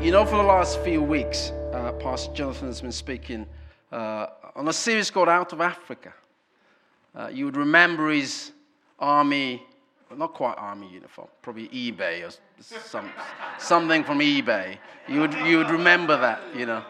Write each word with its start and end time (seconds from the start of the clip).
You 0.00 0.12
know, 0.12 0.24
for 0.24 0.36
the 0.36 0.44
last 0.44 0.78
few 0.82 1.02
weeks, 1.02 1.50
uh, 1.72 1.90
Pastor 1.90 2.32
Jonathan 2.32 2.68
has 2.68 2.80
been 2.80 2.92
speaking 2.92 3.44
uh, 3.90 4.28
on 4.54 4.68
a 4.68 4.72
series 4.72 5.10
called 5.10 5.28
Out 5.28 5.52
of 5.52 5.60
Africa. 5.60 6.14
Uh, 7.16 7.30
you 7.32 7.46
would 7.46 7.56
remember 7.56 8.08
his 8.12 8.52
army, 9.00 9.66
well, 10.08 10.20
not 10.20 10.34
quite 10.34 10.54
army 10.56 10.88
uniform, 10.88 11.26
probably 11.42 11.66
eBay 11.70 12.24
or 12.24 12.30
some, 12.62 13.10
something 13.58 14.04
from 14.04 14.20
eBay. 14.20 14.78
You 15.08 15.20
would, 15.20 15.34
you 15.34 15.58
would 15.58 15.70
remember 15.70 16.16
that, 16.16 16.42
you 16.54 16.66
know. 16.66 16.84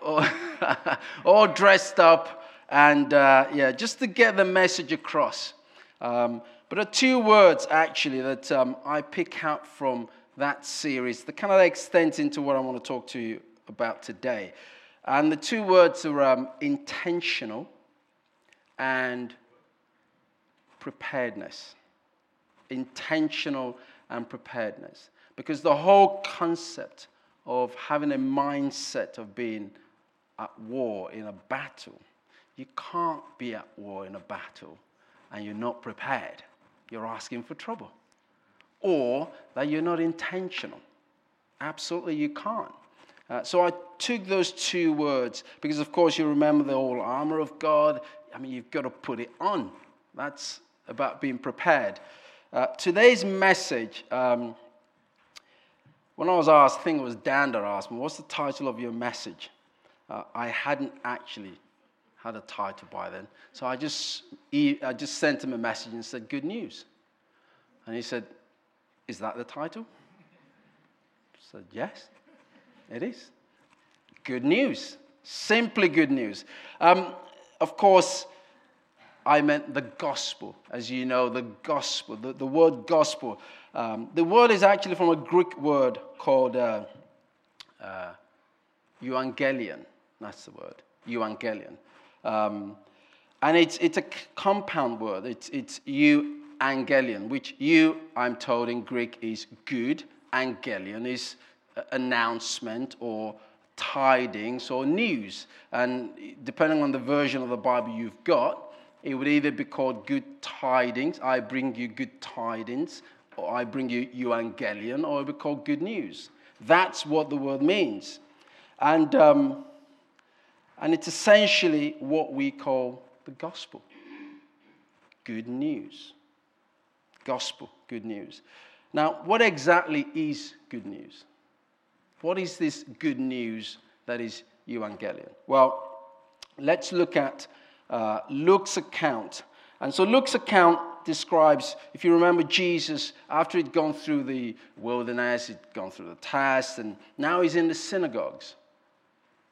All, 1.24 1.48
dressed 1.48 1.98
up 1.98 2.48
and, 2.68 3.12
uh, 3.12 3.48
yeah, 3.52 3.72
just 3.72 3.98
to 3.98 4.06
get 4.06 4.36
the 4.36 4.44
message 4.44 4.92
across. 4.92 5.52
Um, 6.00 6.40
but 6.68 6.76
there 6.76 6.82
are 6.82 6.90
two 6.92 7.18
words, 7.18 7.66
actually, 7.72 8.20
that 8.20 8.52
um, 8.52 8.76
I 8.84 9.02
pick 9.02 9.42
out 9.42 9.66
from 9.66 10.08
that 10.36 10.64
series 10.64 11.24
that 11.24 11.36
kind 11.36 11.52
of 11.52 11.60
extends 11.60 12.18
into 12.18 12.42
what 12.42 12.56
I 12.56 12.60
want 12.60 12.82
to 12.82 12.86
talk 12.86 13.06
to 13.08 13.18
you 13.18 13.40
about 13.68 14.02
today. 14.02 14.52
And 15.04 15.30
the 15.30 15.36
two 15.36 15.62
words 15.62 16.04
are 16.04 16.22
um, 16.22 16.48
intentional 16.60 17.68
and 18.78 19.34
preparedness. 20.80 21.74
Intentional 22.70 23.76
and 24.10 24.28
preparedness. 24.28 25.10
Because 25.36 25.60
the 25.60 25.74
whole 25.74 26.20
concept 26.22 27.08
of 27.46 27.74
having 27.74 28.12
a 28.12 28.18
mindset 28.18 29.18
of 29.18 29.34
being 29.34 29.70
at 30.38 30.58
war 30.60 31.12
in 31.12 31.26
a 31.26 31.32
battle, 31.32 32.00
you 32.56 32.66
can't 32.90 33.22
be 33.38 33.54
at 33.54 33.66
war 33.76 34.06
in 34.06 34.16
a 34.16 34.20
battle 34.20 34.76
and 35.32 35.44
you're 35.44 35.54
not 35.54 35.82
prepared. 35.82 36.42
You're 36.90 37.06
asking 37.06 37.44
for 37.44 37.54
trouble. 37.54 37.90
Or 38.80 39.28
that 39.54 39.68
you're 39.68 39.82
not 39.82 40.00
intentional. 40.00 40.80
Absolutely, 41.60 42.14
you 42.14 42.28
can't. 42.30 42.72
Uh, 43.28 43.42
so 43.42 43.66
I 43.66 43.72
took 43.98 44.26
those 44.26 44.52
two 44.52 44.92
words 44.92 45.44
because, 45.60 45.78
of 45.78 45.90
course, 45.90 46.18
you 46.18 46.28
remember 46.28 46.64
the 46.64 46.74
whole 46.74 47.00
armor 47.00 47.40
of 47.40 47.58
God. 47.58 48.00
I 48.34 48.38
mean, 48.38 48.52
you've 48.52 48.70
got 48.70 48.82
to 48.82 48.90
put 48.90 49.18
it 49.18 49.30
on. 49.40 49.70
That's 50.14 50.60
about 50.88 51.20
being 51.20 51.38
prepared. 51.38 51.98
Uh, 52.52 52.66
today's 52.66 53.24
message, 53.24 54.04
um, 54.10 54.54
when 56.14 56.28
I 56.28 56.36
was 56.36 56.48
asked, 56.48 56.80
I 56.80 56.82
think 56.82 57.00
it 57.00 57.04
was 57.04 57.16
Dan 57.16 57.52
that 57.52 57.62
asked 57.62 57.90
me, 57.90 57.98
What's 57.98 58.16
the 58.16 58.22
title 58.24 58.68
of 58.68 58.78
your 58.78 58.92
message? 58.92 59.50
Uh, 60.08 60.22
I 60.34 60.48
hadn't 60.48 60.92
actually 61.04 61.58
had 62.16 62.36
a 62.36 62.40
title 62.42 62.88
by 62.90 63.10
then. 63.10 63.26
So 63.52 63.66
I 63.66 63.76
just, 63.76 64.22
I 64.52 64.94
just 64.96 65.18
sent 65.18 65.42
him 65.42 65.52
a 65.52 65.58
message 65.58 65.92
and 65.92 66.04
said, 66.04 66.28
Good 66.28 66.44
news. 66.44 66.84
And 67.86 67.94
he 67.94 68.02
said, 68.02 68.24
Is 69.08 69.18
that 69.18 69.36
the 69.36 69.44
title? 69.44 69.86
I 71.34 71.38
said, 71.52 71.64
Yes. 71.72 72.08
It 72.90 73.02
is. 73.02 73.30
Good 74.24 74.44
news. 74.44 74.96
Simply 75.22 75.88
good 75.88 76.10
news. 76.10 76.44
Um, 76.80 77.14
of 77.60 77.76
course, 77.76 78.26
I 79.24 79.40
meant 79.40 79.74
the 79.74 79.82
gospel. 79.82 80.54
As 80.70 80.90
you 80.90 81.04
know, 81.04 81.28
the 81.28 81.42
gospel, 81.62 82.16
the, 82.16 82.32
the 82.32 82.46
word 82.46 82.86
gospel. 82.86 83.40
Um, 83.74 84.08
the 84.14 84.22
word 84.22 84.50
is 84.50 84.62
actually 84.62 84.94
from 84.94 85.10
a 85.10 85.16
Greek 85.16 85.58
word 85.60 85.98
called 86.18 86.56
uh, 86.56 86.84
uh, 87.82 88.12
euangelion. 89.02 89.80
That's 90.20 90.44
the 90.44 90.52
word, 90.52 90.76
euangelion. 91.08 91.76
Um, 92.24 92.76
and 93.42 93.56
it's, 93.56 93.78
it's 93.78 93.96
a 93.96 94.04
compound 94.36 95.00
word. 95.00 95.26
It's, 95.26 95.48
it's 95.50 95.80
euangelion, 96.60 97.28
which 97.28 97.54
you, 97.58 97.96
I'm 98.16 98.36
told 98.36 98.68
in 98.68 98.82
Greek, 98.82 99.18
is 99.20 99.46
good. 99.64 100.04
Angelion 100.32 101.06
is 101.06 101.36
announcement 101.92 102.96
or 103.00 103.34
tidings 103.76 104.70
or 104.70 104.86
news. 104.86 105.46
And 105.72 106.10
depending 106.44 106.82
on 106.82 106.92
the 106.92 106.98
version 106.98 107.42
of 107.42 107.48
the 107.48 107.56
Bible 107.56 107.90
you've 107.90 108.24
got, 108.24 108.72
it 109.02 109.14
would 109.14 109.28
either 109.28 109.50
be 109.50 109.64
called 109.64 110.06
good 110.06 110.24
tidings, 110.42 111.20
I 111.22 111.38
bring 111.40 111.74
you 111.74 111.86
good 111.86 112.20
tidings, 112.20 113.02
or 113.36 113.54
I 113.54 113.64
bring 113.64 113.88
you 113.88 114.06
evangelion, 114.06 115.06
or 115.06 115.20
it 115.20 115.26
would 115.26 115.26
be 115.26 115.32
called 115.34 115.64
good 115.64 115.82
news. 115.82 116.30
That's 116.62 117.06
what 117.06 117.30
the 117.30 117.36
word 117.36 117.62
means. 117.62 118.18
And, 118.80 119.14
um, 119.14 119.64
and 120.80 120.92
it's 120.92 121.06
essentially 121.06 121.96
what 122.00 122.32
we 122.32 122.50
call 122.50 123.02
the 123.24 123.30
gospel 123.32 123.82
good 125.26 125.48
news. 125.48 126.12
Gospel, 127.26 127.68
good 127.88 128.04
news. 128.04 128.42
Now, 128.92 129.18
what 129.24 129.42
exactly 129.42 130.06
is 130.14 130.54
good 130.70 130.86
news? 130.86 131.24
What 132.22 132.38
is 132.38 132.56
this 132.56 132.84
good 133.00 133.18
news 133.18 133.78
that 134.06 134.20
is 134.20 134.44
Evangelion? 134.68 135.28
Well, 135.46 135.98
let's 136.58 136.92
look 136.92 137.16
at 137.16 137.48
uh, 137.90 138.20
Luke's 138.30 138.76
account. 138.76 139.42
And 139.80 139.92
so 139.92 140.04
Luke's 140.04 140.36
account 140.36 140.78
describes, 141.04 141.76
if 141.94 142.04
you 142.04 142.12
remember 142.14 142.44
Jesus, 142.44 143.12
after 143.28 143.58
he'd 143.58 143.72
gone 143.72 143.92
through 143.92 144.22
the 144.22 144.56
wilderness, 144.76 145.48
he'd 145.48 145.58
gone 145.74 145.90
through 145.90 146.08
the 146.08 146.14
test, 146.16 146.78
and 146.78 146.96
now 147.18 147.40
he's 147.40 147.56
in 147.56 147.68
the 147.68 147.74
synagogues. 147.74 148.54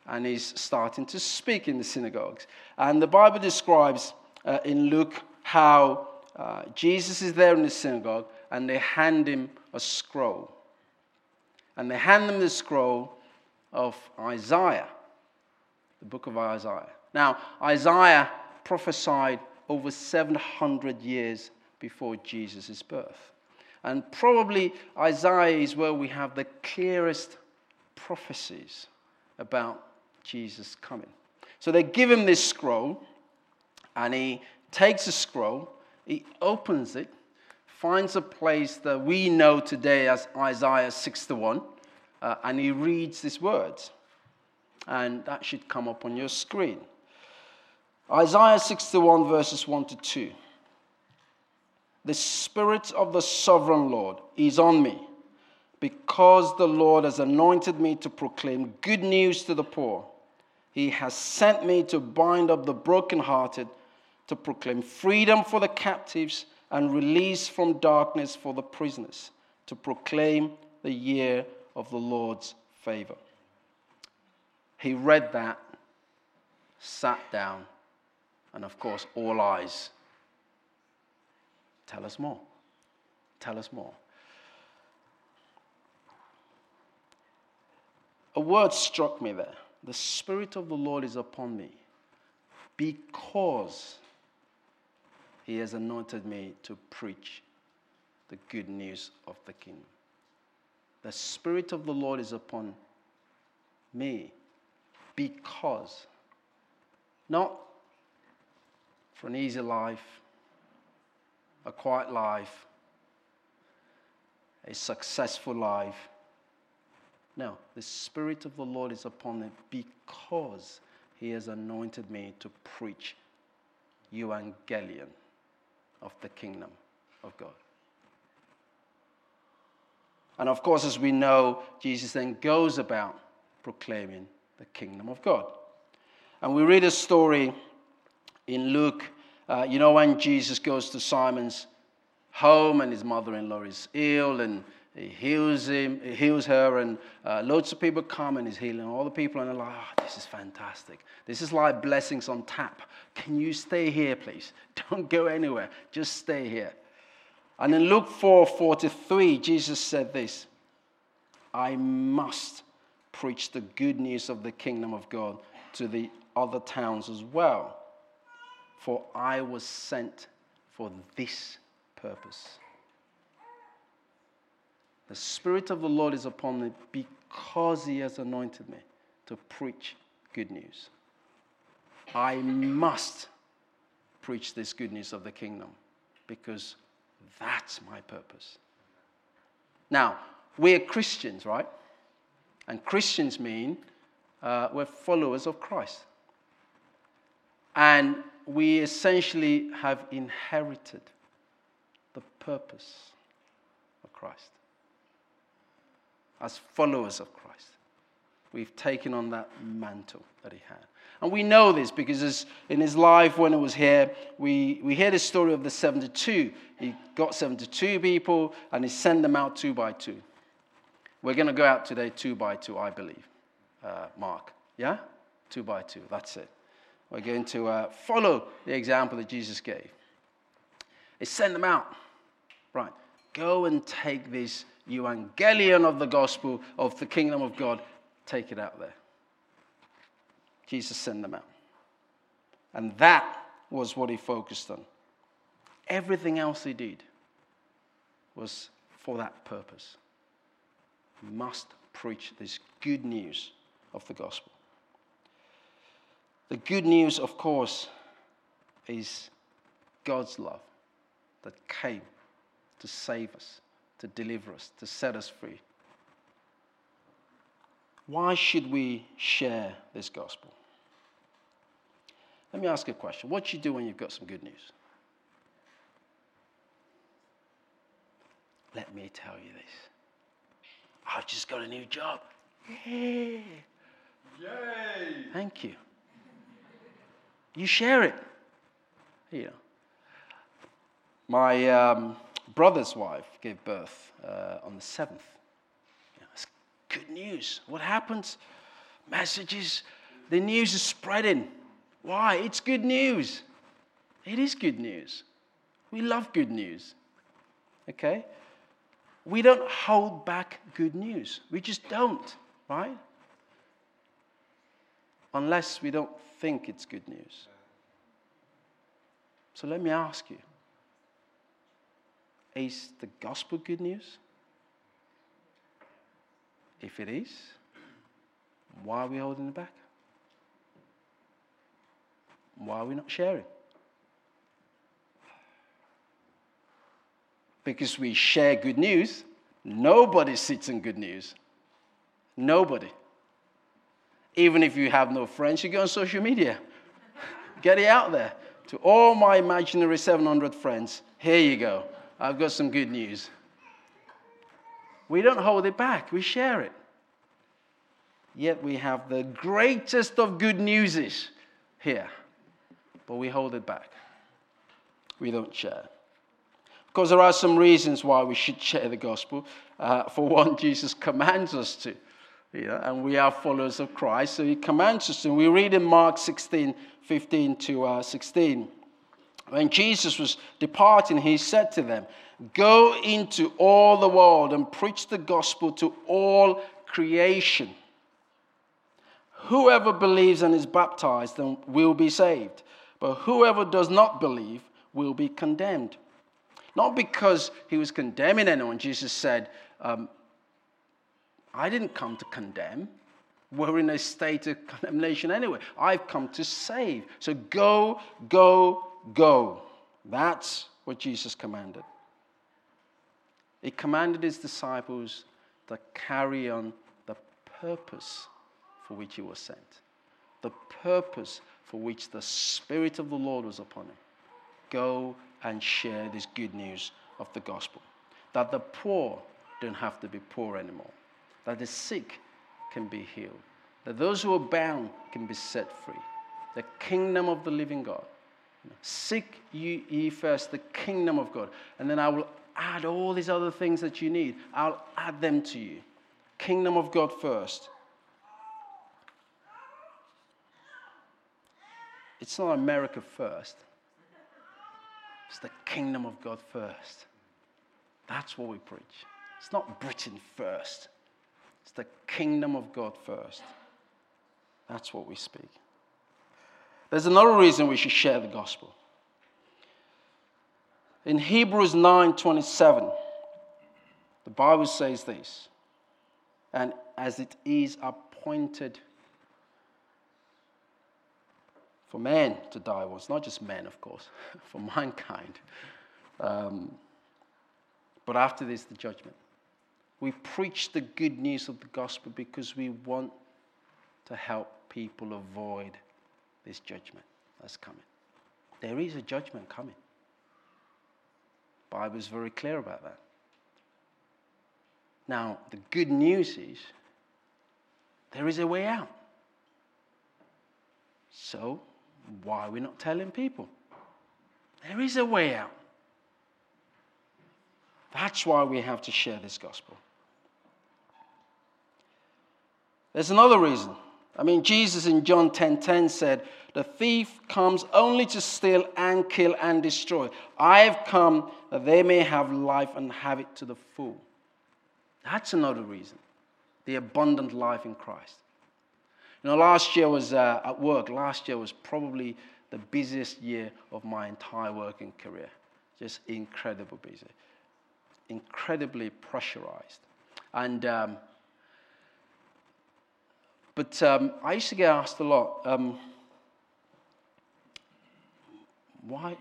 And 0.07 0.25
he's 0.25 0.59
starting 0.59 1.07
to 1.07 1.19
speak 1.19 1.67
in 1.67 1.79
the 1.79 1.85
synagogues. 1.85 2.47
And 2.79 3.03
the 3.03 3.07
Bible 3.07 3.41
describes 3.41 4.13
uh, 4.45 4.59
in 4.65 4.91
Luke 4.91 5.23
how 5.43 6.09
uh, 6.37 6.63
Jesus 6.75 7.23
is 7.23 7.33
there 7.33 7.55
in 7.55 7.63
the 7.63 7.71
synagogue 7.71 8.27
and 8.51 8.69
they 8.69 8.79
hand 8.79 9.29
him 9.29 9.51
a 9.73 9.81
scroll 9.81 10.55
and 11.77 11.91
they 11.91 11.99
hand 11.99 12.31
him 12.31 12.41
the 12.41 12.51
scroll 12.51 13.13
of 13.73 13.97
Isaiah, 14.19 14.89
the 16.01 16.07
book 16.07 16.27
of 16.27 16.39
Isaiah. 16.39 16.91
Now, 17.13 17.39
Isaiah 17.63 18.31
prophesied 18.65 19.41
over 19.69 19.91
700 19.91 21.01
years 21.03 21.51
before 21.81 22.17
Jesus' 22.17 22.83
birth. 22.83 23.33
And 23.83 24.11
probably 24.13 24.73
Isaiah 24.99 25.59
is 25.59 25.77
where 25.77 25.93
we 25.93 26.09
have 26.09 26.35
the 26.35 26.47
clearest 26.63 27.37
prophecies 27.97 28.87
about 29.39 29.87
Jesus 30.23 30.75
coming. 30.77 31.11
So 31.61 31.71
they 31.71 31.83
give 31.83 32.11
him 32.11 32.25
this 32.25 32.45
scroll, 32.45 33.03
and 33.97 34.15
he 34.15 34.43
takes 34.71 35.05
the 35.05 35.13
scroll, 35.13 35.71
he 36.07 36.25
opens 36.41 36.97
it, 36.97 37.09
finds 37.67 38.17
a 38.17 38.23
place 38.23 38.77
that 38.79 39.01
we 39.01 39.29
know 39.29 39.61
today 39.61 40.09
as 40.09 40.29
Isaiah 40.37 40.91
61, 40.91 41.63
uh, 42.23 42.37
and 42.45 42.59
he 42.59 42.71
reads 42.71 43.21
these 43.21 43.41
words. 43.41 43.91
And 44.87 45.25
that 45.25 45.45
should 45.45 45.69
come 45.69 45.89
up 45.89 46.05
on 46.05 46.17
your 46.17 46.29
screen. 46.29 46.79
Isaiah 48.11 48.59
61, 48.59 49.29
verses 49.29 49.67
1 49.67 49.87
to 49.87 49.97
2. 49.97 50.31
The 52.05 52.15
Spirit 52.15 52.93
of 52.93 53.15
the 53.15 53.23
Sovereign 53.23 53.91
Lord 53.91 54.19
is 54.37 54.59
on 54.59 54.83
me, 54.83 55.01
because 55.81 56.55
the 56.59 56.69
Lord 56.69 57.05
has 57.05 57.19
anointed 57.19 57.81
me 57.81 57.97
to 57.97 58.11
proclaim 58.11 58.75
good 58.83 59.03
news 59.03 59.45
to 59.45 59.55
the 59.55 59.65
poor. 59.65 60.05
He 60.73 60.91
has 60.91 61.15
sent 61.15 61.65
me 61.65 61.83
to 61.85 62.01
bind 62.01 62.51
up 62.51 62.67
the 62.67 62.75
brokenhearted, 62.75 63.69
to 64.27 64.37
proclaim 64.37 64.83
freedom 64.83 65.45
for 65.45 65.61
the 65.61 65.69
captives 65.69 66.47
and 66.71 66.95
release 66.95 67.47
from 67.47 67.79
darkness 67.79 68.35
for 68.35 68.55
the 68.55 68.63
prisoners, 68.63 69.31
to 69.67 69.77
proclaim 69.77 70.53
the 70.83 70.91
year 70.91 71.45
of 71.77 71.89
the 71.91 71.97
Lord's 71.97 72.55
favor. 72.83 73.17
He 74.79 74.95
read 74.95 75.33
that, 75.33 75.59
sat 76.79 77.21
down, 77.33 77.65
and 78.53 78.65
of 78.65 78.79
course, 78.79 79.07
all 79.15 79.41
eyes. 79.41 79.91
Tell 81.87 82.05
us 82.05 82.19
more. 82.19 82.41
Tell 83.41 83.59
us 83.59 83.73
more. 83.73 83.93
A 88.37 88.41
word 88.41 88.73
struck 88.73 89.23
me 89.23 89.33
there. 89.33 89.55
The 89.85 89.95
Spirit 89.95 90.57
of 90.57 90.69
the 90.69 90.77
Lord 90.77 91.05
is 91.05 91.17
upon 91.17 91.57
me 91.57 91.71
because 92.77 93.99
he 95.45 95.59
has 95.59 95.75
anointed 95.75 96.25
me 96.25 96.55
to 96.63 96.77
preach 96.91 97.43
the 98.29 98.39
good 98.49 98.69
news 98.69 99.11
of 99.27 99.37
the 99.45 99.53
kingdom. 99.53 99.85
The 101.03 101.13
Spirit 101.13 101.73
of 101.73 101.85
the 101.85 101.93
Lord 101.93 102.19
is 102.19 102.33
upon 102.33 102.75
me 103.93 104.33
because, 105.15 106.07
not 107.29 107.53
for 109.13 109.27
an 109.27 109.37
easy 109.37 109.61
life, 109.61 110.21
a 111.67 111.73
quiet 111.73 112.11
life, 112.11 112.67
a 114.67 114.75
successful 114.75 115.55
life. 115.55 116.09
No, 117.37 117.59
the 117.75 117.83
Spirit 117.83 118.47
of 118.47 118.57
the 118.57 118.65
Lord 118.65 118.93
is 118.93 119.05
upon 119.05 119.41
me 119.41 119.49
because 119.69 120.81
He 121.17 121.31
has 121.31 121.49
anointed 121.49 122.11
me 122.11 122.33
to 122.41 122.51
preach 122.65 123.15
evangelion 124.11 125.09
of 126.05 126.13
the 126.21 126.29
kingdom 126.29 126.71
of 127.25 127.37
God. 127.37 127.49
And 130.39 130.49
of 130.49 130.63
course, 130.63 130.85
as 130.85 130.99
we 130.99 131.13
know, 131.13 131.63
Jesus 131.81 132.13
then 132.13 132.37
goes 132.41 132.79
about 132.79 133.19
proclaiming 133.63 134.27
the 134.59 134.65
kingdom 134.67 135.09
of 135.09 135.23
God. 135.23 135.47
And 136.43 136.55
we 136.55 136.63
read 136.63 136.85
a 136.85 136.91
story 136.91 137.55
in 138.47 138.69
Luke, 138.69 139.05
uh, 139.49 139.67
you 139.69 139.79
know, 139.79 139.93
when 139.93 140.19
Jesus 140.19 140.59
goes 140.59 140.91
to 140.91 141.01
Simon's 141.01 141.67
home 142.35 142.81
and 142.81 142.91
his 142.91 143.05
mother 143.05 143.37
in 143.37 143.49
law 143.49 143.63
is 143.63 143.89
ill 143.95 144.41
and 144.41 144.65
he 144.97 145.09
heals 145.09 145.69
him, 145.69 146.01
he 146.05 146.15
heals 146.15 146.47
her, 146.47 146.79
and 146.79 146.99
uh, 147.25 147.43
loads 147.45 147.73
of 147.73 147.81
people 147.81 148.01
come 148.03 148.37
and 148.37 148.47
he's 148.47 148.57
healing 148.57 148.87
all 148.87 149.03
the 149.03 149.11
people, 149.11 149.41
and 149.41 149.51
they're 149.51 149.57
like, 149.57 149.75
oh, 149.75 150.03
this 150.03 150.17
is 150.17 150.25
fantastic. 150.25 151.05
This 151.27 151.43
is 151.43 151.53
like 151.53 151.83
blessings 151.83 152.29
on 152.29 152.43
tap. 152.43 152.83
Can 153.15 153.41
you 153.41 153.53
stay 153.53 153.91
here, 153.91 154.15
please? 154.15 154.53
Don't 154.91 155.11
go 155.11 155.27
anywhere. 155.27 155.69
Just 155.91 156.17
stay 156.17 156.49
here. 156.49 156.73
And 157.59 157.75
in 157.75 157.85
Luke 157.85 158.09
4 158.09 158.47
43, 158.47 159.39
Jesus 159.39 159.81
said 159.81 160.13
this 160.13 160.47
I 161.53 161.75
must 161.77 162.63
preach 163.11 163.51
the 163.51 163.61
good 163.61 163.99
news 163.99 164.29
of 164.29 164.43
the 164.43 164.53
kingdom 164.53 164.95
of 164.95 165.09
God 165.09 165.39
to 165.75 165.89
the 165.89 166.09
other 166.37 166.61
towns 166.61 167.09
as 167.09 167.23
well, 167.23 167.79
for 168.79 169.05
I 169.13 169.41
was 169.41 169.65
sent 169.65 170.29
for 170.73 170.91
this 171.17 171.59
purpose. 172.05 172.59
The 175.09 175.15
Spirit 175.15 175.71
of 175.71 175.81
the 175.81 175.89
Lord 175.89 176.13
is 176.13 176.27
upon 176.27 176.61
me 176.61 176.71
because 176.93 177.87
He 177.87 177.99
has 178.01 178.19
anointed 178.19 178.69
me 178.69 178.77
to 179.27 179.37
preach 179.49 179.97
good 180.35 180.51
news. 180.51 180.91
I 182.15 182.37
must 182.37 183.29
preach 184.21 184.55
this 184.55 184.75
good 184.75 184.93
news 184.93 185.15
of 185.15 185.25
the 185.25 185.33
kingdom 185.33 185.69
because 186.27 186.77
that's 187.41 187.81
my 187.91 188.03
purpose. 188.03 188.59
Now, 189.91 190.19
we're 190.59 190.81
Christians, 190.81 191.47
right? 191.47 191.67
And 192.69 192.85
Christians 192.85 193.41
mean 193.41 193.79
uh, 194.43 194.69
we're 194.75 194.85
followers 194.85 195.47
of 195.47 195.59
Christ. 195.59 196.01
And 197.77 198.17
we 198.47 198.81
essentially 198.81 199.71
have 199.81 200.05
inherited 200.11 201.01
the 202.15 202.23
purpose 202.39 203.11
of 204.03 204.13
Christ. 204.13 204.51
As 206.41 206.59
followers 206.75 207.21
of 207.21 207.33
Christ, 207.35 207.69
we've 208.53 208.75
taken 208.77 209.15
on 209.15 209.31
that 209.31 209.49
mantle 209.63 210.23
that 210.43 210.53
he 210.53 210.61
had. 210.69 210.79
And 211.21 211.33
we 211.33 211.43
know 211.43 211.73
this 211.73 211.91
because 211.91 212.47
in 212.69 212.81
his 212.81 212.97
life 212.97 213.39
when 213.39 213.53
he 213.53 213.59
was 213.59 213.75
here, 213.75 214.11
we, 214.37 214.81
we 214.83 214.95
hear 214.95 215.11
the 215.11 215.19
story 215.19 215.53
of 215.53 215.63
the 215.63 215.71
72. 215.71 216.53
He 216.79 216.95
got 217.15 217.35
72 217.35 218.01
people 218.01 218.55
and 218.73 218.85
he 218.85 218.91
sent 218.91 219.23
them 219.23 219.37
out 219.37 219.57
two 219.57 219.73
by 219.73 219.93
two. 219.93 220.21
We're 221.23 221.35
going 221.35 221.47
to 221.47 221.55
go 221.55 221.65
out 221.65 221.87
today 221.87 222.11
two 222.15 222.35
by 222.35 222.57
two, 222.57 222.79
I 222.79 222.91
believe. 222.91 223.27
Uh, 223.83 224.07
Mark. 224.19 224.53
Yeah? 224.77 224.99
Two 225.49 225.63
by 225.63 225.83
two. 225.83 226.03
That's 226.11 226.37
it. 226.37 226.49
We're 227.11 227.21
going 227.21 227.45
to 227.47 227.69
uh, 227.69 227.91
follow 227.91 228.49
the 228.67 228.75
example 228.75 229.17
that 229.19 229.29
Jesus 229.29 229.61
gave. 229.61 229.89
He 231.19 231.25
sent 231.25 231.53
them 231.53 231.65
out. 231.65 231.95
Right. 232.75 232.93
Go 233.33 233.65
and 233.65 233.85
take 233.87 234.31
this 234.31 234.65
evangelion 234.91 235.85
of 235.85 235.99
the 235.99 236.07
gospel 236.07 236.61
of 236.79 236.99
the 236.99 237.07
kingdom 237.07 237.41
of 237.41 237.57
God. 237.57 237.81
Take 238.27 238.53
it 238.53 238.59
out 238.59 238.79
there. 238.79 238.95
Jesus 240.67 240.97
sent 240.97 241.23
them 241.23 241.35
out. 241.35 241.45
And 242.75 242.97
that 242.99 243.39
was 243.71 243.97
what 243.97 244.11
he 244.11 244.17
focused 244.17 244.71
on. 244.71 244.81
Everything 245.89 246.39
else 246.39 246.65
he 246.65 246.73
did 246.73 247.03
was 248.35 248.71
for 249.01 249.17
that 249.19 249.45
purpose. 249.45 249.97
He 251.21 251.33
must 251.35 251.67
preach 251.93 252.33
this 252.39 252.59
good 252.81 253.05
news 253.05 253.53
of 253.93 254.07
the 254.09 254.15
gospel. 254.15 254.51
The 256.49 256.57
good 256.57 256.85
news, 256.85 257.19
of 257.19 257.39
course, 257.39 257.89
is 258.89 259.31
God's 260.05 260.39
love 260.39 260.61
that 261.43 261.55
came 261.69 262.03
to 262.81 262.89
save 262.89 263.35
us, 263.35 263.61
to 263.99 264.09
deliver 264.09 264.53
us, 264.53 264.71
to 264.79 264.87
set 264.87 265.17
us 265.17 265.29
free. 265.29 265.61
Why 268.07 268.35
should 268.35 268.71
we 268.71 269.07
share 269.17 269.75
this 269.95 270.09
gospel? 270.09 270.51
Let 272.53 272.63
me 272.63 272.69
ask 272.69 272.87
you 272.87 272.93
a 272.93 272.97
question. 272.97 273.31
What 273.31 273.47
do 273.47 273.57
you 273.57 273.63
do 273.63 273.73
when 273.73 273.87
you've 273.87 273.97
got 273.97 274.13
some 274.13 274.27
good 274.27 274.43
news? 274.43 274.73
Let 278.75 278.95
me 278.95 279.11
tell 279.13 279.35
you 279.35 279.53
this. 279.53 279.73
I've 281.07 281.27
just 281.27 281.49
got 281.49 281.63
a 281.63 281.67
new 281.67 281.85
job. 281.87 282.21
Yay! 282.87 283.43
Yay! 284.41 285.27
Thank 285.33 285.65
you. 285.65 285.75
You 287.55 287.67
share 287.67 288.03
it. 288.03 288.15
You 289.31 289.45
know. 289.45 289.51
My 291.29 291.71
um, 291.71 292.17
brother's 292.55 292.95
wife 292.95 293.27
gave 293.41 293.63
birth 293.65 294.13
uh, 294.27 294.59
on 294.65 294.75
the 294.75 294.81
7th. 294.81 295.11
You 296.15 296.21
know, 296.21 296.27
it's 296.33 296.47
good 296.89 297.09
news. 297.11 297.61
What 297.67 297.81
happens? 297.81 298.39
Messages, 299.11 299.83
the 300.31 300.41
news 300.41 300.75
is 300.75 300.83
spreading. 300.83 301.49
Why? 302.03 302.37
It's 302.37 302.61
good 302.61 302.85
news. 302.85 303.43
It 304.25 304.39
is 304.39 304.55
good 304.55 304.79
news. 304.79 305.25
We 305.91 306.01
love 306.01 306.33
good 306.33 306.51
news. 306.51 306.95
Okay? 307.89 308.25
We 309.25 309.43
don't 309.43 309.69
hold 309.71 310.25
back 310.25 310.61
good 310.75 310.95
news. 310.95 311.41
We 311.51 311.61
just 311.61 311.89
don't, 311.89 312.35
right? 312.69 312.97
Unless 315.33 315.83
we 315.83 315.91
don't 315.91 316.11
think 316.41 316.69
it's 316.69 316.85
good 316.85 317.07
news. 317.09 317.49
So 319.55 319.67
let 319.67 319.81
me 319.81 319.91
ask 319.91 320.29
you 320.31 320.39
is 322.55 322.91
the 323.01 323.09
gospel 323.21 323.59
good 323.59 323.81
news? 323.81 324.19
If 326.81 327.01
it 327.01 327.09
is, 327.09 327.31
why 328.83 329.03
are 329.03 329.07
we 329.07 329.19
holding 329.19 329.49
it 329.49 329.55
back? 329.55 329.73
Why 332.57 332.79
are 332.79 332.85
we 332.85 332.95
not 332.95 333.11
sharing? 333.11 333.45
Because 337.65 337.99
we 337.99 338.13
share 338.13 338.55
good 338.57 338.79
news, 338.79 339.25
nobody 339.65 340.37
sits 340.37 340.69
in 340.69 340.81
good 340.81 340.99
news. 340.99 341.35
Nobody. 342.37 342.91
Even 344.35 344.63
if 344.63 344.77
you 344.77 344.91
have 344.91 345.11
no 345.11 345.27
friends, 345.27 345.65
you 345.65 345.71
go 345.71 345.83
on 345.83 345.89
social 345.89 346.23
media. 346.23 346.59
Get 347.63 347.79
it 347.79 347.87
out 347.87 348.13
there. 348.13 348.33
To 348.69 348.77
all 348.79 349.15
my 349.15 349.37
imaginary 349.37 349.97
700 349.97 350.55
friends, 350.55 351.03
here 351.19 351.39
you 351.39 351.57
go. 351.57 351.85
I've 352.19 352.39
got 352.39 352.53
some 352.53 352.71
good 352.71 352.91
news. 352.91 353.31
We 355.09 355.23
don't 355.23 355.39
hold 355.39 355.67
it 355.67 355.77
back, 355.77 356.13
we 356.13 356.21
share 356.21 356.63
it. 356.63 356.73
Yet 358.37 358.63
we 358.63 358.77
have 358.77 359.09
the 359.09 359.23
greatest 359.23 360.19
of 360.19 360.39
good 360.39 360.59
newses 360.59 361.29
here, 361.79 362.09
but 363.07 363.17
we 363.17 363.29
hold 363.29 363.55
it 363.55 363.65
back. 363.65 363.93
We 365.21 365.31
don't 365.31 365.55
share. 365.55 365.85
Because 366.89 367.11
there 367.11 367.21
are 367.21 367.33
some 367.33 367.57
reasons 367.57 368.05
why 368.05 368.23
we 368.23 368.35
should 368.35 368.61
share 368.61 368.89
the 368.89 368.97
gospel. 368.97 369.47
Uh, 369.79 370.05
for 370.05 370.27
one, 370.29 370.57
Jesus 370.57 370.95
commands 370.95 371.55
us 371.55 371.77
to. 371.77 371.95
Know, 372.53 372.81
and 372.85 373.03
we 373.03 373.17
are 373.17 373.33
followers 373.33 373.81
of 373.81 373.93
Christ, 373.95 374.35
so 374.35 374.45
he 374.45 374.55
commands 374.55 375.11
us 375.11 375.23
to. 375.23 375.35
We 375.35 375.49
read 375.49 375.75
in 375.75 375.83
Mark 375.83 376.19
16, 376.19 376.73
15 377.03 377.57
to 377.57 377.85
uh, 377.85 378.03
16. 378.03 378.69
When 379.49 379.69
Jesus 379.69 380.19
was 380.19 380.37
departing, 380.59 381.19
he 381.19 381.37
said 381.37 381.73
to 381.73 381.83
them, 381.83 382.07
Go 382.55 383.01
into 383.03 383.53
all 383.59 383.99
the 383.99 384.09
world 384.09 384.53
and 384.53 384.71
preach 384.71 385.09
the 385.09 385.19
gospel 385.19 385.71
to 385.73 385.95
all 386.07 386.63
creation. 386.87 387.71
Whoever 389.33 389.93
believes 389.93 390.43
and 390.43 390.55
is 390.55 390.67
baptized 390.67 391.39
will 391.67 391.95
be 391.95 392.09
saved, 392.09 392.63
but 392.99 393.17
whoever 393.17 393.65
does 393.65 393.91
not 393.91 394.21
believe 394.21 394.63
will 394.95 395.15
be 395.15 395.29
condemned. 395.29 395.97
Not 396.77 396.97
because 396.97 397.51
he 397.69 397.77
was 397.77 397.91
condemning 397.91 398.49
anyone, 398.49 398.79
Jesus 398.79 399.13
said, 399.13 399.51
um, 399.81 400.09
I 401.53 401.69
didn't 401.69 401.95
come 401.95 402.17
to 402.17 402.25
condemn. 402.27 402.89
We're 403.53 403.79
in 403.79 403.91
a 403.91 403.99
state 403.99 404.47
of 404.49 404.67
condemnation 404.67 405.31
anyway. 405.31 405.61
I've 405.79 406.09
come 406.09 406.29
to 406.31 406.45
save. 406.45 407.05
So 407.21 407.35
go, 407.35 408.01
go, 408.29 408.89
go. 409.13 409.61
That's 410.05 410.67
what 410.85 410.99
Jesus 410.99 411.35
commanded. 411.35 411.83
He 413.63 413.71
commanded 413.71 414.23
his 414.23 414.39
disciples 414.39 415.25
to 415.69 415.79
carry 415.95 416.51
on 416.51 416.73
the 417.07 417.17
purpose 417.61 418.27
for 418.87 418.95
which 418.95 419.15
he 419.15 419.23
was 419.23 419.39
sent, 419.39 419.81
the 420.43 420.51
purpose 420.83 421.41
for 421.63 421.81
which 421.81 422.11
the 422.11 422.21
Spirit 422.21 422.99
of 422.99 423.09
the 423.09 423.17
Lord 423.17 423.47
was 423.47 423.59
upon 423.59 423.85
him. 423.85 423.97
Go 424.69 425.17
and 425.43 425.63
share 425.63 426.11
this 426.13 426.27
good 426.35 426.53
news 426.53 426.93
of 427.19 427.33
the 427.33 427.41
gospel. 427.41 427.81
That 428.35 428.51
the 428.51 428.61
poor 428.61 429.19
don't 429.61 429.75
have 429.75 429.99
to 430.01 430.09
be 430.09 430.19
poor 430.19 430.59
anymore, 430.59 430.91
that 431.47 431.59
the 431.59 431.67
sick 431.67 432.21
can 432.73 432.87
be 432.87 433.07
healed, 433.15 433.31
that 433.85 433.97
those 433.97 434.21
who 434.21 434.35
are 434.35 434.39
bound 434.39 434.91
can 435.13 435.27
be 435.27 435.35
set 435.35 435.71
free. 435.85 435.95
The 436.55 436.65
kingdom 436.79 437.29
of 437.29 437.45
the 437.45 437.51
living 437.51 437.83
God. 437.83 438.05
Seek 438.83 439.41
ye 439.53 440.11
first 440.11 440.51
the 440.51 440.59
kingdom 440.59 441.19
of 441.19 441.33
God, 441.33 441.51
and 441.79 441.89
then 441.89 441.99
I 441.99 442.09
will 442.09 442.27
add 442.57 442.85
all 442.85 443.13
these 443.13 443.29
other 443.29 443.51
things 443.51 443.81
that 443.81 444.01
you 444.01 444.11
need. 444.11 444.37
I'll 444.53 444.83
add 444.97 445.21
them 445.21 445.43
to 445.43 445.59
you. 445.59 445.79
Kingdom 446.39 446.77
of 446.77 446.91
God 446.91 447.13
first. 447.13 447.69
It's 452.21 452.39
not 452.39 452.53
America 452.53 453.03
first, 453.03 453.57
it's 455.29 455.39
the 455.41 455.51
kingdom 455.67 456.07
of 456.07 456.19
God 456.23 456.39
first. 456.41 457.07
That's 458.09 458.39
what 458.39 458.49
we 458.49 458.57
preach. 458.59 459.05
It's 459.39 459.53
not 459.53 459.79
Britain 459.81 460.19
first, 460.37 460.89
it's 461.63 461.73
the 461.73 461.85
kingdom 462.07 462.57
of 462.57 462.73
God 462.73 462.97
first. 463.05 463.43
That's 464.71 464.95
what 464.95 465.07
we 465.07 465.17
speak. 465.17 465.51
There's 466.95 467.07
another 467.07 467.37
reason 467.37 467.67
we 467.67 467.77
should 467.77 467.91
share 467.91 468.21
the 468.21 468.29
gospel. 468.29 468.73
In 471.05 471.19
Hebrews 471.19 471.75
9:27, 471.75 472.89
the 474.23 474.31
Bible 474.31 474.65
says 474.65 475.03
this, 475.03 475.49
and 476.53 476.73
as 476.97 477.19
it 477.19 477.35
is 477.45 477.79
appointed 477.83 478.79
for 481.89 481.99
man 481.99 482.39
to 482.53 482.61
die 482.61 482.85
once, 482.85 483.09
not 483.09 483.25
just 483.25 483.43
men, 483.43 483.67
of 483.67 483.81
course, 483.81 484.09
for 484.45 484.61
mankind. 484.61 485.41
Um, 486.21 486.79
but 488.07 488.17
after 488.17 488.45
this, 488.45 488.63
the 488.63 488.77
judgment. 488.77 489.17
We 489.99 490.13
preach 490.13 490.71
the 490.71 490.83
good 490.83 491.19
news 491.19 491.49
of 491.49 491.59
the 491.59 491.67
gospel 491.73 492.13
because 492.15 492.57
we 492.57 492.69
want 492.69 493.11
to 494.05 494.15
help 494.15 494.69
people 494.69 495.13
avoid 495.15 495.73
this 496.47 496.61
judgment 496.61 497.05
that's 497.41 497.57
coming. 497.57 497.81
There 498.61 498.79
is 498.79 498.97
a 498.97 499.03
judgment 499.03 499.49
coming. 499.49 499.75
The 501.71 501.77
Bible 501.77 501.99
is 501.99 502.07
very 502.07 502.31
clear 502.31 502.59
about 502.59 502.83
that. 502.85 502.99
Now, 505.07 505.39
the 505.51 505.59
good 505.71 505.91
news 505.91 506.39
is 506.39 506.59
there 508.13 508.29
is 508.29 508.39
a 508.39 508.47
way 508.47 508.67
out. 508.67 508.91
So, 511.11 511.61
why 512.23 512.47
are 512.47 512.51
we 512.51 512.61
not 512.61 512.79
telling 512.79 513.11
people? 513.11 513.49
There 514.67 514.81
is 514.81 514.97
a 514.97 515.05
way 515.05 515.35
out. 515.35 515.53
That's 517.93 518.27
why 518.27 518.43
we 518.43 518.61
have 518.61 518.83
to 518.83 518.91
share 518.91 519.21
this 519.23 519.39
gospel. 519.39 519.77
There's 522.93 523.11
another 523.11 523.39
reason. 523.39 523.71
I 524.17 524.23
mean, 524.23 524.43
Jesus 524.43 524.87
in 524.87 525.05
John 525.05 525.31
10:10 525.31 525.35
10, 525.35 525.61
10 525.61 525.89
said, 525.89 526.29
"The 526.53 526.65
thief 526.65 527.21
comes 527.29 527.65
only 527.73 528.07
to 528.07 528.21
steal 528.21 528.69
and 528.77 529.09
kill 529.09 529.35
and 529.41 529.63
destroy. 529.63 530.09
I 530.39 530.61
have 530.61 530.85
come 530.87 531.31
that 531.51 531.65
they 531.65 531.83
may 531.83 532.01
have 532.01 532.33
life 532.33 532.71
and 532.77 532.93
have 532.93 533.21
it 533.21 533.35
to 533.37 533.45
the 533.45 533.57
full." 533.57 533.97
That's 535.05 535.33
another 535.33 535.63
reason. 535.63 535.99
The 536.65 536.77
abundant 536.77 537.33
life 537.33 537.65
in 537.65 537.75
Christ. 537.75 538.17
You 539.23 539.31
know, 539.31 539.37
last 539.37 539.77
year 539.77 539.89
was 539.89 540.15
uh, 540.15 540.41
at 540.45 540.61
work. 540.61 540.89
Last 540.89 541.29
year 541.29 541.39
was 541.39 541.53
probably 541.53 542.17
the 542.51 542.59
busiest 542.59 543.21
year 543.21 543.51
of 543.73 543.85
my 543.85 544.09
entire 544.09 544.53
working 544.53 544.93
career. 544.99 545.29
Just 545.79 546.01
incredibly 546.07 546.79
busy 546.83 547.07
incredibly 548.09 548.91
pressurized. 548.91 549.81
And, 550.33 550.67
um, 550.67 550.97
but 553.55 553.83
um, 553.83 554.13
I 554.23 554.35
used 554.35 554.49
to 554.49 554.55
get 554.55 554.71
asked 554.71 554.99
a 555.01 555.05
lot, 555.05 555.41
um, 555.45 555.79
why, 558.83 559.17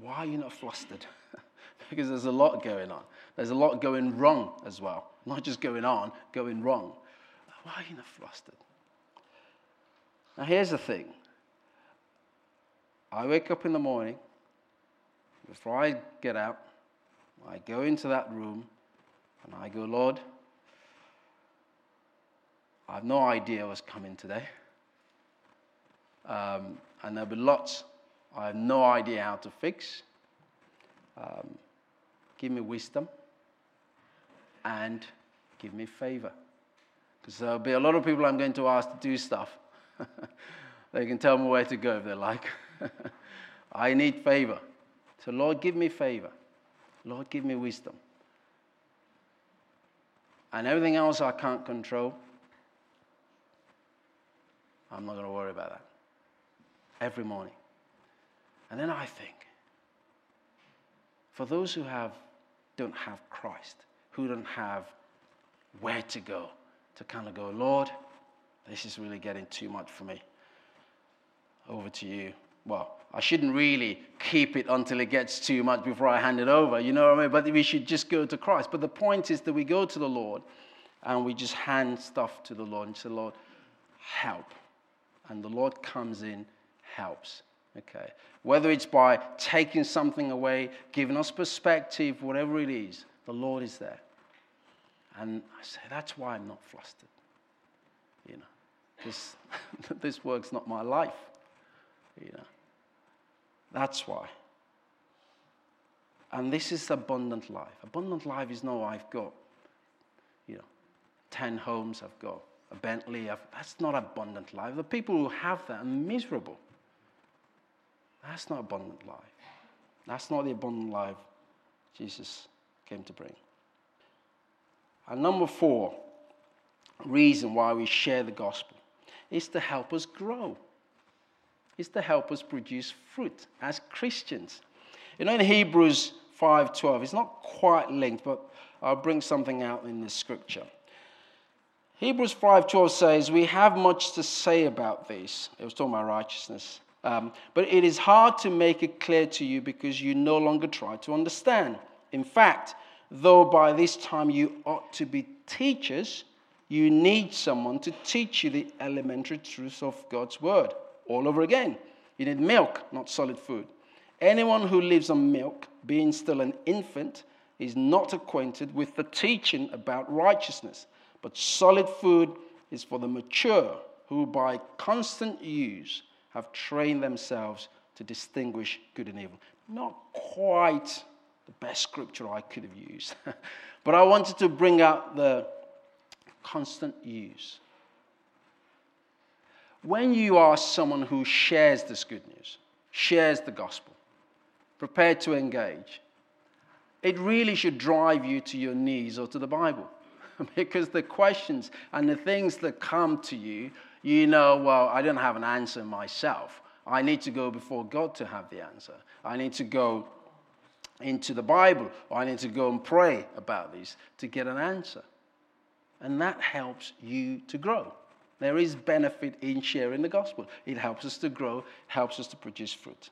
why 0.00 0.16
are 0.16 0.26
you 0.26 0.38
not 0.38 0.52
flustered? 0.52 1.04
because 1.90 2.08
there's 2.08 2.26
a 2.26 2.30
lot 2.30 2.62
going 2.62 2.90
on. 2.90 3.02
There's 3.36 3.50
a 3.50 3.54
lot 3.54 3.80
going 3.80 4.16
wrong 4.16 4.52
as 4.66 4.80
well. 4.80 5.10
Not 5.26 5.42
just 5.42 5.60
going 5.60 5.84
on, 5.84 6.12
going 6.32 6.62
wrong. 6.62 6.92
Why 7.62 7.72
are 7.76 7.84
you 7.88 7.96
not 7.96 8.06
flustered? 8.06 8.54
Now, 10.36 10.44
here's 10.44 10.70
the 10.70 10.78
thing 10.78 11.06
I 13.10 13.26
wake 13.26 13.50
up 13.50 13.64
in 13.64 13.72
the 13.72 13.78
morning, 13.78 14.16
before 15.48 15.82
I 15.82 15.96
get 16.20 16.36
out, 16.36 16.58
I 17.48 17.58
go 17.58 17.82
into 17.82 18.08
that 18.08 18.30
room 18.30 18.66
and 19.44 19.54
I 19.54 19.68
go, 19.68 19.80
Lord, 19.84 20.20
I 22.88 22.94
have 22.94 23.04
no 23.04 23.20
idea 23.20 23.66
what's 23.66 23.80
coming 23.80 24.16
today. 24.16 24.44
Um, 26.26 26.78
and 27.02 27.16
there'll 27.16 27.28
be 27.28 27.36
lots 27.36 27.84
I 28.36 28.46
have 28.46 28.54
no 28.54 28.84
idea 28.84 29.22
how 29.22 29.36
to 29.36 29.50
fix. 29.50 30.02
Um, 31.16 31.58
give 32.36 32.52
me 32.52 32.60
wisdom 32.60 33.08
and 34.64 35.04
give 35.58 35.74
me 35.74 35.86
favor. 35.86 36.30
Because 37.20 37.38
there'll 37.38 37.58
be 37.58 37.72
a 37.72 37.80
lot 37.80 37.96
of 37.96 38.04
people 38.04 38.24
I'm 38.26 38.38
going 38.38 38.52
to 38.54 38.68
ask 38.68 38.88
to 38.90 38.96
do 39.00 39.18
stuff. 39.18 39.56
they 40.92 41.06
can 41.06 41.18
tell 41.18 41.36
me 41.36 41.48
where 41.48 41.64
to 41.64 41.76
go 41.76 41.96
if 41.96 42.04
they 42.04 42.14
like. 42.14 42.44
I 43.72 43.94
need 43.94 44.22
favor. 44.22 44.60
So, 45.24 45.32
Lord, 45.32 45.60
give 45.60 45.74
me 45.74 45.88
favor. 45.88 46.30
Lord, 47.04 47.28
give 47.28 47.44
me 47.44 47.56
wisdom. 47.56 47.94
And 50.52 50.66
everything 50.66 50.96
else 50.96 51.20
I 51.20 51.32
can't 51.32 51.66
control, 51.66 52.14
I'm 54.90 55.04
not 55.04 55.12
going 55.12 55.26
to 55.26 55.32
worry 55.32 55.50
about 55.50 55.70
that. 55.70 55.82
Every 57.00 57.24
morning. 57.24 57.52
And 58.70 58.78
then 58.78 58.90
I 58.90 59.06
think, 59.06 59.34
for 61.32 61.46
those 61.46 61.72
who 61.72 61.82
have, 61.82 62.12
don't 62.76 62.96
have 62.96 63.18
Christ, 63.30 63.76
who 64.10 64.28
don't 64.28 64.46
have 64.46 64.84
where 65.80 66.02
to 66.02 66.20
go, 66.20 66.48
to 66.96 67.04
kind 67.04 67.28
of 67.28 67.34
go, 67.34 67.50
Lord, 67.50 67.88
this 68.68 68.84
is 68.84 68.98
really 68.98 69.18
getting 69.18 69.46
too 69.46 69.68
much 69.68 69.90
for 69.90 70.04
me. 70.04 70.20
Over 71.68 71.88
to 71.90 72.06
you. 72.06 72.32
Well, 72.66 72.96
I 73.14 73.20
shouldn't 73.20 73.54
really 73.54 74.02
keep 74.18 74.56
it 74.56 74.66
until 74.68 75.00
it 75.00 75.10
gets 75.10 75.38
too 75.38 75.62
much 75.62 75.84
before 75.84 76.08
I 76.08 76.20
hand 76.20 76.40
it 76.40 76.48
over. 76.48 76.80
You 76.80 76.92
know 76.92 77.08
what 77.08 77.18
I 77.18 77.22
mean? 77.22 77.30
But 77.30 77.44
we 77.50 77.62
should 77.62 77.86
just 77.86 78.10
go 78.10 78.26
to 78.26 78.36
Christ. 78.36 78.70
But 78.70 78.80
the 78.80 78.88
point 78.88 79.30
is 79.30 79.40
that 79.42 79.52
we 79.52 79.64
go 79.64 79.84
to 79.84 79.98
the 79.98 80.08
Lord 80.08 80.42
and 81.04 81.24
we 81.24 81.34
just 81.34 81.54
hand 81.54 81.98
stuff 81.98 82.42
to 82.44 82.54
the 82.54 82.64
Lord 82.64 82.88
and 82.88 82.96
say, 82.96 83.08
Lord, 83.08 83.34
help. 83.98 84.46
And 85.28 85.42
the 85.42 85.48
Lord 85.48 85.82
comes 85.82 86.22
in, 86.22 86.46
helps. 86.82 87.42
Okay. 87.76 88.10
Whether 88.42 88.70
it's 88.70 88.86
by 88.86 89.18
taking 89.36 89.84
something 89.84 90.30
away, 90.30 90.70
giving 90.92 91.16
us 91.16 91.30
perspective, 91.30 92.22
whatever 92.22 92.60
it 92.60 92.70
is, 92.70 93.04
the 93.26 93.32
Lord 93.32 93.62
is 93.62 93.78
there. 93.78 94.00
And 95.18 95.42
I 95.58 95.62
say, 95.62 95.80
that's 95.90 96.16
why 96.16 96.34
I'm 96.34 96.48
not 96.48 96.62
flustered. 96.64 97.08
You 98.28 98.36
know, 98.36 98.42
because 98.96 99.36
this 100.00 100.24
work's 100.24 100.52
not 100.52 100.66
my 100.68 100.82
life. 100.82 101.12
You 102.20 102.32
know. 102.32 102.44
That's 103.72 104.06
why. 104.06 104.28
And 106.32 106.52
this 106.52 106.72
is 106.72 106.90
abundant 106.90 107.50
life. 107.50 107.76
Abundant 107.82 108.26
life 108.26 108.50
is 108.50 108.62
no, 108.62 108.82
I've 108.82 109.08
got, 109.10 109.32
you 110.46 110.56
know, 110.56 110.64
10 111.30 111.58
homes, 111.58 112.02
I've 112.02 112.18
got 112.18 112.40
a 112.70 112.76
Bentley. 112.76 113.26
That's 113.52 113.76
not 113.80 113.94
abundant 113.94 114.54
life. 114.54 114.76
The 114.76 114.84
people 114.84 115.16
who 115.16 115.28
have 115.28 115.66
that 115.68 115.80
are 115.80 115.84
miserable. 115.84 116.58
That's 118.24 118.50
not 118.50 118.60
abundant 118.60 119.06
life. 119.06 119.16
That's 120.06 120.30
not 120.30 120.44
the 120.44 120.52
abundant 120.52 120.90
life 120.90 121.16
Jesus 121.96 122.48
came 122.86 123.02
to 123.04 123.12
bring. 123.12 123.34
And 125.08 125.22
number 125.22 125.46
four 125.46 125.94
reason 127.04 127.54
why 127.54 127.72
we 127.72 127.86
share 127.86 128.22
the 128.22 128.32
gospel 128.32 128.76
is 129.30 129.48
to 129.48 129.60
help 129.60 129.92
us 129.92 130.04
grow 130.04 130.56
is 131.78 131.88
to 131.88 132.02
help 132.02 132.30
us 132.32 132.42
produce 132.42 132.92
fruit 133.14 133.46
as 133.62 133.80
Christians. 133.88 134.60
You 135.18 135.24
know, 135.24 135.34
in 135.34 135.40
Hebrews 135.40 136.12
5:12, 136.32 137.02
it's 137.02 137.12
not 137.12 137.42
quite 137.42 137.90
linked, 137.90 138.24
but 138.24 138.40
I'll 138.82 138.96
bring 138.96 139.20
something 139.20 139.62
out 139.62 139.84
in 139.84 140.00
the 140.00 140.10
scripture. 140.10 140.66
Hebrews 141.98 142.32
5:12 142.32 142.92
says, 142.92 143.30
"We 143.30 143.46
have 143.46 143.76
much 143.76 144.12
to 144.12 144.22
say 144.22 144.66
about 144.66 145.08
this." 145.08 145.50
It 145.58 145.64
was 145.64 145.74
talking 145.74 145.94
about 145.94 146.06
righteousness. 146.06 146.80
Um, 147.02 147.32
but 147.54 147.66
it 147.72 147.82
is 147.84 147.98
hard 147.98 148.38
to 148.38 148.50
make 148.50 148.82
it 148.84 149.00
clear 149.00 149.26
to 149.26 149.44
you 149.44 149.60
because 149.60 150.00
you 150.00 150.14
no 150.14 150.38
longer 150.38 150.68
try 150.68 150.96
to 150.98 151.12
understand. 151.12 151.76
In 152.12 152.22
fact, 152.22 152.76
though 153.10 153.44
by 153.44 153.72
this 153.72 153.96
time 153.96 154.30
you 154.30 154.62
ought 154.64 154.92
to 154.94 155.06
be 155.06 155.26
teachers, 155.46 156.24
you 156.68 156.88
need 156.88 157.34
someone 157.34 157.80
to 157.80 157.90
teach 158.04 158.44
you 158.44 158.50
the 158.50 158.68
elementary 158.78 159.38
truths 159.38 159.82
of 159.82 160.08
God's 160.08 160.40
word 160.40 160.74
all 161.06 161.26
over 161.26 161.42
again. 161.42 161.78
You 162.16 162.26
need 162.26 162.40
milk, 162.40 162.82
not 162.92 163.08
solid 163.08 163.38
food. 163.38 163.66
Anyone 164.20 164.68
who 164.68 164.80
lives 164.80 165.10
on 165.10 165.32
milk, 165.32 165.66
being 165.86 166.12
still 166.12 166.40
an 166.40 166.54
infant, 166.66 167.24
is 167.58 167.74
not 167.74 168.12
acquainted 168.12 168.72
with 168.74 168.94
the 168.94 169.04
teaching 169.04 169.70
about 169.72 170.12
righteousness. 170.12 170.86
But 171.22 171.36
solid 171.36 171.88
food 171.88 172.30
is 172.70 172.84
for 172.84 172.98
the 172.98 173.08
mature, 173.08 173.76
who 174.08 174.26
by 174.26 174.58
constant 174.76 175.42
use 175.42 176.02
have 176.30 176.52
trained 176.52 177.02
themselves 177.02 177.68
to 177.96 178.04
distinguish 178.04 178.78
good 178.94 179.08
and 179.08 179.18
evil. 179.18 179.38
Not 179.68 179.94
quite 180.12 181.02
the 181.46 181.52
best 181.60 181.82
scripture 181.82 182.30
I 182.30 182.40
could 182.42 182.62
have 182.62 182.76
used, 182.76 183.14
but 183.84 183.94
I 183.94 184.02
wanted 184.02 184.38
to 184.38 184.48
bring 184.48 184.80
out 184.80 185.16
the 185.16 185.46
constant 186.42 186.94
use. 187.04 187.58
When 189.82 190.14
you 190.14 190.36
are 190.36 190.56
someone 190.56 191.02
who 191.02 191.24
shares 191.24 191.82
this 191.84 192.04
good 192.04 192.26
news, 192.28 192.58
shares 192.90 193.40
the 193.40 193.50
gospel, 193.50 193.94
prepared 194.78 195.20
to 195.22 195.34
engage, 195.34 196.00
it 197.02 197.18
really 197.18 197.54
should 197.54 197.78
drive 197.78 198.24
you 198.24 198.40
to 198.42 198.58
your 198.58 198.74
knees 198.74 199.18
or 199.18 199.26
to 199.28 199.38
the 199.38 199.46
Bible. 199.46 199.88
because 200.54 200.88
the 200.88 201.02
questions 201.02 201.70
and 201.92 202.08
the 202.08 202.16
things 202.16 202.56
that 202.58 202.80
come 202.80 203.20
to 203.22 203.36
you, 203.36 203.70
you 204.02 204.26
know, 204.26 204.56
well, 204.56 204.88
I 204.88 205.02
don't 205.02 205.16
have 205.16 205.36
an 205.36 205.44
answer 205.44 205.84
myself. 205.84 206.62
I 206.86 207.02
need 207.02 207.20
to 207.22 207.30
go 207.30 207.50
before 207.50 207.84
God 207.84 208.14
to 208.16 208.26
have 208.26 208.48
the 208.50 208.62
answer. 208.62 208.94
I 209.24 209.36
need 209.36 209.52
to 209.54 209.64
go 209.64 210.06
into 211.00 211.34
the 211.34 211.42
Bible, 211.42 211.90
or 212.08 212.18
I 212.18 212.24
need 212.24 212.38
to 212.38 212.48
go 212.48 212.70
and 212.70 212.82
pray 212.82 213.26
about 213.36 213.72
these 213.72 213.96
to 214.18 214.26
get 214.26 214.46
an 214.46 214.56
answer. 214.56 215.02
And 216.00 216.20
that 216.20 216.40
helps 216.40 216.92
you 217.02 217.40
to 217.48 217.58
grow. 217.58 217.92
There 218.40 218.58
is 218.58 218.74
benefit 218.74 219.34
in 219.40 219.60
sharing 219.60 220.02
the 220.02 220.08
gospel. 220.08 220.46
It 220.64 220.78
helps 220.78 221.04
us 221.04 221.18
to 221.18 221.28
grow, 221.28 221.64
helps 221.88 222.20
us 222.20 222.28
to 222.28 222.36
produce 222.36 222.72
fruit. 222.72 223.10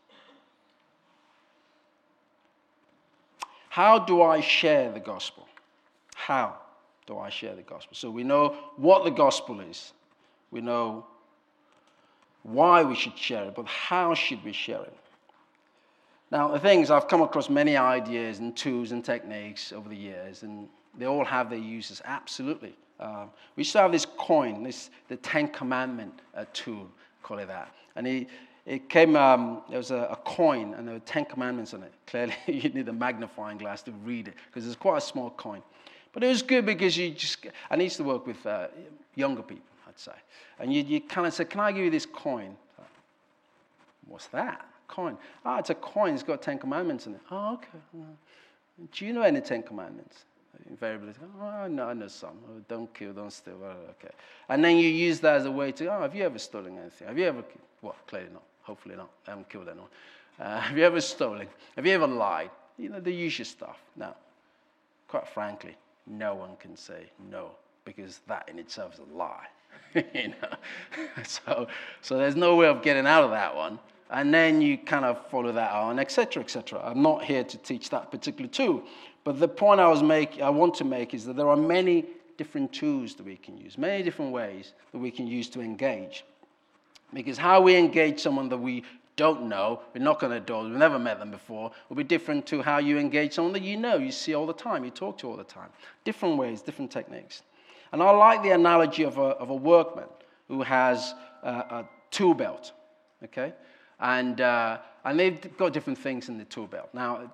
How 3.68 3.98
do 3.98 4.22
I 4.22 4.40
share 4.40 4.90
the 4.90 5.00
gospel? 5.00 5.46
How? 6.14 6.56
Do 7.06 7.18
I 7.18 7.30
share 7.30 7.54
the 7.54 7.62
gospel? 7.62 7.94
So 7.94 8.10
we 8.10 8.24
know 8.24 8.56
what 8.76 9.04
the 9.04 9.10
gospel 9.10 9.60
is. 9.60 9.92
We 10.50 10.60
know 10.60 11.06
why 12.42 12.82
we 12.82 12.94
should 12.94 13.16
share 13.18 13.44
it, 13.44 13.54
but 13.54 13.66
how 13.66 14.14
should 14.14 14.42
we 14.44 14.52
share 14.52 14.82
it? 14.82 14.96
Now, 16.30 16.48
the 16.48 16.58
thing 16.58 16.80
is, 16.80 16.90
I've 16.90 17.08
come 17.08 17.22
across 17.22 17.48
many 17.48 17.76
ideas 17.76 18.40
and 18.40 18.56
tools 18.56 18.92
and 18.92 19.04
techniques 19.04 19.72
over 19.72 19.88
the 19.88 19.96
years, 19.96 20.42
and 20.42 20.68
they 20.98 21.06
all 21.06 21.24
have 21.24 21.50
their 21.50 21.58
uses, 21.58 22.02
absolutely. 22.04 22.74
Um, 22.98 23.30
we 23.56 23.64
still 23.64 23.82
have 23.82 23.92
this 23.92 24.06
coin, 24.06 24.62
this 24.62 24.90
the 25.08 25.16
Ten 25.16 25.48
Commandment 25.48 26.20
uh, 26.34 26.44
tool, 26.52 26.88
call 27.22 27.38
it 27.38 27.46
that. 27.46 27.72
And 27.94 28.06
it, 28.06 28.28
it 28.64 28.88
came, 28.88 29.14
um, 29.14 29.62
there 29.68 29.78
was 29.78 29.90
a, 29.92 30.08
a, 30.10 30.16
coin, 30.24 30.74
and 30.74 30.86
there 30.86 30.94
were 30.94 31.00
Ten 31.00 31.24
Commandments 31.24 31.74
on 31.74 31.82
it. 31.82 31.92
Clearly, 32.06 32.34
you 32.46 32.70
need 32.70 32.88
a 32.88 32.92
magnifying 32.92 33.58
glass 33.58 33.82
to 33.82 33.92
read 34.04 34.28
it, 34.28 34.34
because 34.46 34.66
it's 34.66 34.76
quite 34.76 34.98
a 34.98 35.00
small 35.00 35.30
coin. 35.30 35.62
But 36.16 36.24
it 36.24 36.28
was 36.28 36.40
good 36.40 36.64
because 36.64 36.96
you 36.96 37.10
just, 37.10 37.46
I 37.68 37.76
used 37.76 37.98
to 37.98 38.02
work 38.02 38.26
with 38.26 38.46
uh, 38.46 38.68
younger 39.16 39.42
people, 39.42 39.66
I'd 39.86 39.98
say. 39.98 40.12
And 40.58 40.72
you, 40.72 40.82
you 40.82 40.98
kind 41.02 41.26
of 41.26 41.34
said, 41.34 41.50
Can 41.50 41.60
I 41.60 41.70
give 41.72 41.84
you 41.84 41.90
this 41.90 42.06
coin? 42.06 42.56
What's 44.06 44.26
that? 44.28 44.64
Coin. 44.88 45.18
Ah, 45.44 45.56
oh, 45.56 45.58
it's 45.58 45.68
a 45.68 45.74
coin. 45.74 46.14
It's 46.14 46.22
got 46.22 46.40
Ten 46.40 46.58
Commandments 46.58 47.06
in 47.06 47.16
it. 47.16 47.20
Oh, 47.30 47.52
okay. 47.52 47.68
Do 48.92 49.04
you 49.04 49.12
know 49.12 49.20
any 49.20 49.42
Ten 49.42 49.62
Commandments? 49.62 50.24
Invariably, 50.70 51.12
oh, 51.38 51.66
no, 51.68 51.88
I 51.88 51.92
know 51.92 52.08
some. 52.08 52.38
Oh, 52.48 52.62
don't 52.66 52.94
kill, 52.94 53.12
don't 53.12 53.30
steal. 53.30 53.60
Oh, 53.62 53.90
okay. 53.90 54.14
And 54.48 54.64
then 54.64 54.78
you 54.78 54.88
use 54.88 55.20
that 55.20 55.36
as 55.36 55.44
a 55.44 55.50
way 55.50 55.70
to, 55.72 55.86
oh, 55.94 56.00
have 56.00 56.14
you 56.14 56.22
ever 56.22 56.38
stolen 56.38 56.78
anything? 56.78 57.08
Have 57.08 57.18
you 57.18 57.26
ever, 57.26 57.44
well, 57.82 57.94
clearly 58.06 58.30
not. 58.32 58.42
Hopefully 58.62 58.96
not. 58.96 59.10
I 59.26 59.32
haven't 59.32 59.50
killed 59.50 59.68
anyone. 59.68 59.90
Uh, 60.40 60.60
have 60.60 60.78
you 60.78 60.84
ever 60.84 61.02
stolen? 61.02 61.46
Have 61.76 61.84
you 61.84 61.92
ever 61.92 62.06
lied? 62.06 62.48
You 62.78 62.88
know, 62.88 63.00
the 63.00 63.12
usual 63.12 63.44
stuff. 63.44 63.76
Now, 63.96 64.16
quite 65.08 65.28
frankly, 65.28 65.76
no 66.06 66.34
one 66.34 66.56
can 66.56 66.76
say 66.76 67.06
no 67.30 67.50
because 67.84 68.20
that 68.26 68.48
in 68.48 68.58
itself 68.58 68.94
is 68.94 69.00
a 69.00 69.16
lie. 69.16 69.46
you 69.94 70.28
know? 70.28 70.56
so, 71.24 71.66
so 72.00 72.18
there's 72.18 72.36
no 72.36 72.56
way 72.56 72.66
of 72.66 72.82
getting 72.82 73.06
out 73.06 73.24
of 73.24 73.30
that 73.30 73.54
one. 73.54 73.78
And 74.10 74.32
then 74.32 74.60
you 74.60 74.78
kind 74.78 75.04
of 75.04 75.26
follow 75.30 75.52
that 75.52 75.72
on, 75.72 75.98
etc., 75.98 76.42
etc. 76.42 76.80
I'm 76.84 77.02
not 77.02 77.24
here 77.24 77.42
to 77.42 77.58
teach 77.58 77.90
that 77.90 78.10
particular 78.10 78.48
tool, 78.48 78.82
but 79.24 79.40
the 79.40 79.48
point 79.48 79.80
I 79.80 79.88
was 79.88 80.02
make, 80.02 80.40
I 80.40 80.50
want 80.50 80.74
to 80.76 80.84
make 80.84 81.12
is 81.12 81.24
that 81.24 81.36
there 81.36 81.48
are 81.48 81.56
many 81.56 82.04
different 82.36 82.72
tools 82.72 83.14
that 83.16 83.26
we 83.26 83.36
can 83.36 83.56
use, 83.56 83.76
many 83.76 84.04
different 84.04 84.30
ways 84.30 84.74
that 84.92 84.98
we 84.98 85.10
can 85.10 85.26
use 85.26 85.48
to 85.50 85.60
engage. 85.60 86.24
Because 87.12 87.38
how 87.38 87.60
we 87.60 87.76
engage 87.76 88.20
someone 88.20 88.48
that 88.50 88.58
we 88.58 88.84
don't 89.16 89.48
know, 89.48 89.80
we 89.94 90.00
knock 90.00 90.22
on 90.22 90.30
their 90.30 90.40
doors, 90.40 90.68
we've 90.68 90.78
never 90.78 90.98
met 90.98 91.18
them 91.18 91.30
before, 91.30 91.72
will 91.88 91.96
be 91.96 92.04
different 92.04 92.46
to 92.46 92.62
how 92.62 92.78
you 92.78 92.98
engage 92.98 93.32
someone 93.32 93.52
that 93.54 93.62
you 93.62 93.76
know, 93.76 93.96
you 93.96 94.12
see 94.12 94.34
all 94.34 94.46
the 94.46 94.52
time, 94.52 94.84
you 94.84 94.90
talk 94.90 95.18
to 95.18 95.28
all 95.28 95.36
the 95.36 95.44
time. 95.44 95.70
Different 96.04 96.36
ways, 96.36 96.60
different 96.60 96.90
techniques. 96.90 97.42
And 97.92 98.02
I 98.02 98.10
like 98.10 98.42
the 98.42 98.50
analogy 98.50 99.04
of 99.04 99.16
a, 99.18 99.22
of 99.22 99.50
a 99.50 99.54
workman 99.54 100.08
who 100.48 100.62
has 100.62 101.14
a, 101.42 101.50
a 101.50 101.88
tool 102.10 102.34
belt, 102.34 102.72
okay? 103.24 103.54
And, 104.00 104.40
uh, 104.40 104.78
and 105.04 105.18
they've 105.18 105.56
got 105.56 105.72
different 105.72 105.98
things 105.98 106.28
in 106.28 106.36
the 106.36 106.44
tool 106.44 106.66
belt. 106.66 106.90
Now, 106.92 107.30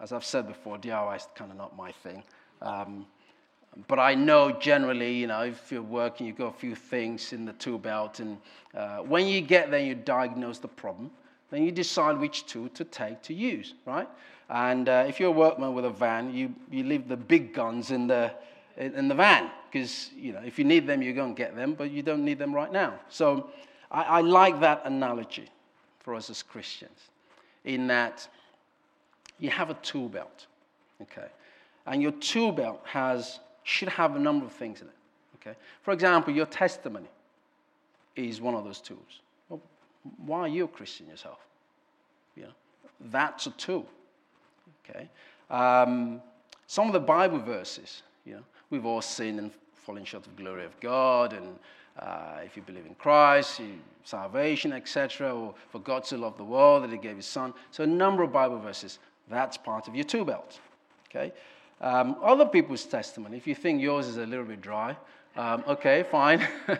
as 0.00 0.12
I've 0.12 0.24
said 0.24 0.48
before, 0.48 0.78
DIY 0.78 1.16
is 1.16 1.28
kind 1.34 1.50
of 1.50 1.58
not 1.58 1.76
my 1.76 1.92
thing. 1.92 2.22
Um, 2.62 3.06
but 3.88 3.98
I 3.98 4.14
know 4.14 4.52
generally, 4.52 5.14
you 5.14 5.26
know, 5.26 5.42
if 5.42 5.72
you're 5.72 5.82
working, 5.82 6.26
you've 6.26 6.38
got 6.38 6.54
a 6.54 6.58
few 6.58 6.74
things 6.74 7.32
in 7.32 7.44
the 7.44 7.52
tool 7.54 7.78
belt, 7.78 8.20
and 8.20 8.38
uh, 8.74 8.98
when 8.98 9.26
you 9.26 9.40
get 9.40 9.70
there, 9.70 9.80
you 9.80 9.94
diagnose 9.94 10.58
the 10.58 10.68
problem. 10.68 11.10
Then 11.50 11.64
you 11.64 11.72
decide 11.72 12.18
which 12.18 12.46
tool 12.46 12.68
to 12.70 12.84
take 12.84 13.22
to 13.22 13.34
use, 13.34 13.74
right? 13.86 14.08
And 14.48 14.88
uh, 14.88 15.04
if 15.06 15.20
you're 15.20 15.28
a 15.28 15.32
workman 15.32 15.74
with 15.74 15.84
a 15.84 15.90
van, 15.90 16.34
you, 16.34 16.54
you 16.70 16.84
leave 16.84 17.08
the 17.08 17.16
big 17.16 17.54
guns 17.54 17.90
in 17.90 18.06
the, 18.06 18.32
in 18.76 19.08
the 19.08 19.14
van, 19.14 19.50
because, 19.70 20.10
you 20.16 20.32
know, 20.32 20.40
if 20.44 20.58
you 20.58 20.64
need 20.64 20.86
them, 20.86 21.02
you 21.02 21.12
go 21.12 21.24
and 21.24 21.36
get 21.36 21.54
them, 21.54 21.74
but 21.74 21.90
you 21.90 22.02
don't 22.02 22.24
need 22.24 22.38
them 22.38 22.54
right 22.54 22.72
now. 22.72 22.94
So 23.08 23.50
I, 23.90 24.02
I 24.02 24.20
like 24.20 24.60
that 24.60 24.82
analogy 24.84 25.48
for 26.00 26.14
us 26.14 26.28
as 26.30 26.42
Christians, 26.42 26.98
in 27.64 27.86
that 27.86 28.28
you 29.38 29.50
have 29.50 29.70
a 29.70 29.74
tool 29.74 30.08
belt, 30.08 30.46
okay? 31.02 31.28
And 31.86 32.02
your 32.02 32.12
tool 32.12 32.52
belt 32.52 32.82
has 32.84 33.40
should 33.64 33.88
have 33.88 34.14
a 34.14 34.18
number 34.18 34.46
of 34.46 34.52
things 34.52 34.80
in 34.80 34.86
it. 34.86 34.94
Okay? 35.36 35.56
For 35.82 35.92
example, 35.92 36.32
your 36.32 36.46
testimony 36.46 37.08
is 38.14 38.40
one 38.40 38.54
of 38.54 38.64
those 38.64 38.80
tools. 38.80 39.20
Well, 39.48 39.60
why 40.24 40.40
are 40.40 40.48
you 40.48 40.64
a 40.64 40.68
Christian 40.68 41.08
yourself? 41.08 41.38
You 42.36 42.44
know, 42.44 42.52
that's 43.10 43.46
a 43.46 43.50
tool. 43.52 43.86
Okay? 44.88 45.08
Um, 45.50 46.22
some 46.66 46.86
of 46.86 46.92
the 46.92 47.00
Bible 47.00 47.38
verses, 47.38 48.02
you 48.24 48.34
know, 48.34 48.44
we've 48.70 48.86
all 48.86 49.02
sinned 49.02 49.38
and 49.38 49.50
fallen 49.74 50.04
short 50.04 50.26
of 50.26 50.36
the 50.36 50.42
glory 50.42 50.64
of 50.64 50.78
God, 50.80 51.32
and 51.32 51.58
uh, 51.98 52.40
if 52.44 52.56
you 52.56 52.62
believe 52.62 52.86
in 52.86 52.94
Christ, 52.94 53.60
you, 53.60 53.78
salvation, 54.04 54.72
etc., 54.72 55.34
or 55.34 55.54
for 55.70 55.78
God 55.78 56.04
to 56.04 56.16
love 56.16 56.36
the 56.36 56.44
world 56.44 56.82
that 56.84 56.90
He 56.90 56.98
gave 56.98 57.16
His 57.16 57.26
Son. 57.26 57.52
So 57.70 57.84
a 57.84 57.86
number 57.86 58.22
of 58.22 58.32
Bible 58.32 58.58
verses. 58.58 58.98
That's 59.28 59.56
part 59.56 59.88
of 59.88 59.94
your 59.94 60.04
tool 60.04 60.24
belt. 60.24 60.60
Okay? 61.08 61.32
Um, 61.84 62.16
other 62.22 62.46
people's 62.46 62.86
testimony, 62.86 63.36
if 63.36 63.46
you 63.46 63.54
think 63.54 63.82
yours 63.82 64.06
is 64.06 64.16
a 64.16 64.24
little 64.24 64.46
bit 64.46 64.62
dry, 64.62 64.96
um, 65.36 65.62
okay, 65.68 66.02
fine. 66.02 66.48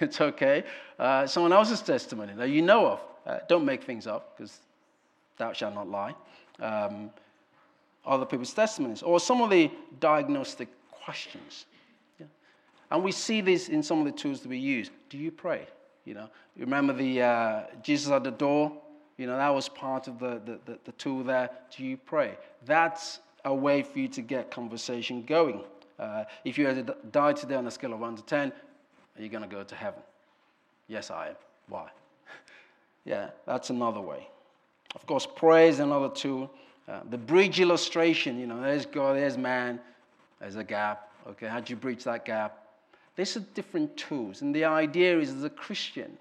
it's 0.00 0.22
okay. 0.22 0.64
Uh, 0.98 1.26
someone 1.26 1.52
else's 1.52 1.82
testimony 1.82 2.32
that 2.32 2.48
you 2.48 2.62
know 2.62 2.86
of. 2.86 3.00
Uh, 3.26 3.38
don't 3.46 3.66
make 3.66 3.84
things 3.84 4.06
up 4.06 4.34
because 4.34 4.60
thou 5.36 5.52
shalt 5.52 5.74
not 5.74 5.86
lie. 5.86 6.14
Um, 6.60 7.10
other 8.06 8.24
people's 8.24 8.54
testimonies. 8.54 9.02
Or 9.02 9.20
some 9.20 9.42
of 9.42 9.50
the 9.50 9.70
diagnostic 10.00 10.68
questions. 10.90 11.66
Yeah. 12.18 12.24
And 12.90 13.04
we 13.04 13.12
see 13.12 13.42
this 13.42 13.68
in 13.68 13.82
some 13.82 13.98
of 13.98 14.06
the 14.06 14.12
tools 14.12 14.40
that 14.40 14.48
we 14.48 14.56
use. 14.56 14.90
Do 15.10 15.18
you 15.18 15.30
pray? 15.30 15.66
You 16.06 16.14
know, 16.14 16.30
you 16.56 16.64
remember 16.64 16.94
the 16.94 17.20
uh, 17.20 17.60
Jesus 17.82 18.10
at 18.10 18.24
the 18.24 18.30
door? 18.30 18.72
You 19.18 19.26
know, 19.26 19.36
that 19.36 19.50
was 19.50 19.68
part 19.68 20.08
of 20.08 20.18
the, 20.18 20.40
the, 20.42 20.58
the, 20.64 20.78
the 20.86 20.92
tool 20.92 21.22
there. 21.22 21.50
Do 21.76 21.84
you 21.84 21.98
pray? 21.98 22.38
That's 22.64 23.20
a 23.44 23.54
way 23.54 23.82
for 23.82 23.98
you 23.98 24.08
to 24.08 24.22
get 24.22 24.50
conversation 24.50 25.22
going. 25.22 25.62
Uh, 25.98 26.24
if 26.44 26.58
you 26.58 26.66
had 26.66 26.86
to 26.86 26.96
die 27.10 27.32
today 27.32 27.54
on 27.54 27.66
a 27.66 27.70
scale 27.70 27.92
of 27.92 28.00
1 28.00 28.16
to 28.16 28.22
10, 28.22 28.52
are 29.16 29.22
you 29.22 29.28
going 29.28 29.42
to 29.42 29.48
go 29.48 29.62
to 29.62 29.74
heaven? 29.74 30.02
Yes, 30.88 31.10
I 31.10 31.28
am. 31.28 31.36
Why? 31.68 31.88
yeah, 33.04 33.30
that's 33.46 33.70
another 33.70 34.00
way. 34.00 34.28
Of 34.94 35.06
course, 35.06 35.26
praise 35.26 35.78
another 35.78 36.08
tool. 36.08 36.50
Uh, 36.88 37.00
the 37.10 37.18
bridge 37.18 37.60
illustration, 37.60 38.38
you 38.38 38.46
know, 38.46 38.60
there's 38.60 38.86
God, 38.86 39.16
there's 39.16 39.38
man, 39.38 39.80
there's 40.40 40.56
a 40.56 40.64
gap. 40.64 41.10
Okay, 41.26 41.46
how 41.46 41.60
do 41.60 41.72
you 41.72 41.76
bridge 41.76 42.04
that 42.04 42.24
gap? 42.24 42.58
These 43.16 43.36
are 43.36 43.40
different 43.54 43.96
tools. 43.96 44.42
And 44.42 44.54
the 44.54 44.64
idea 44.64 45.18
is, 45.18 45.30
as 45.30 45.44
a 45.44 45.50
Christian, 45.50 46.16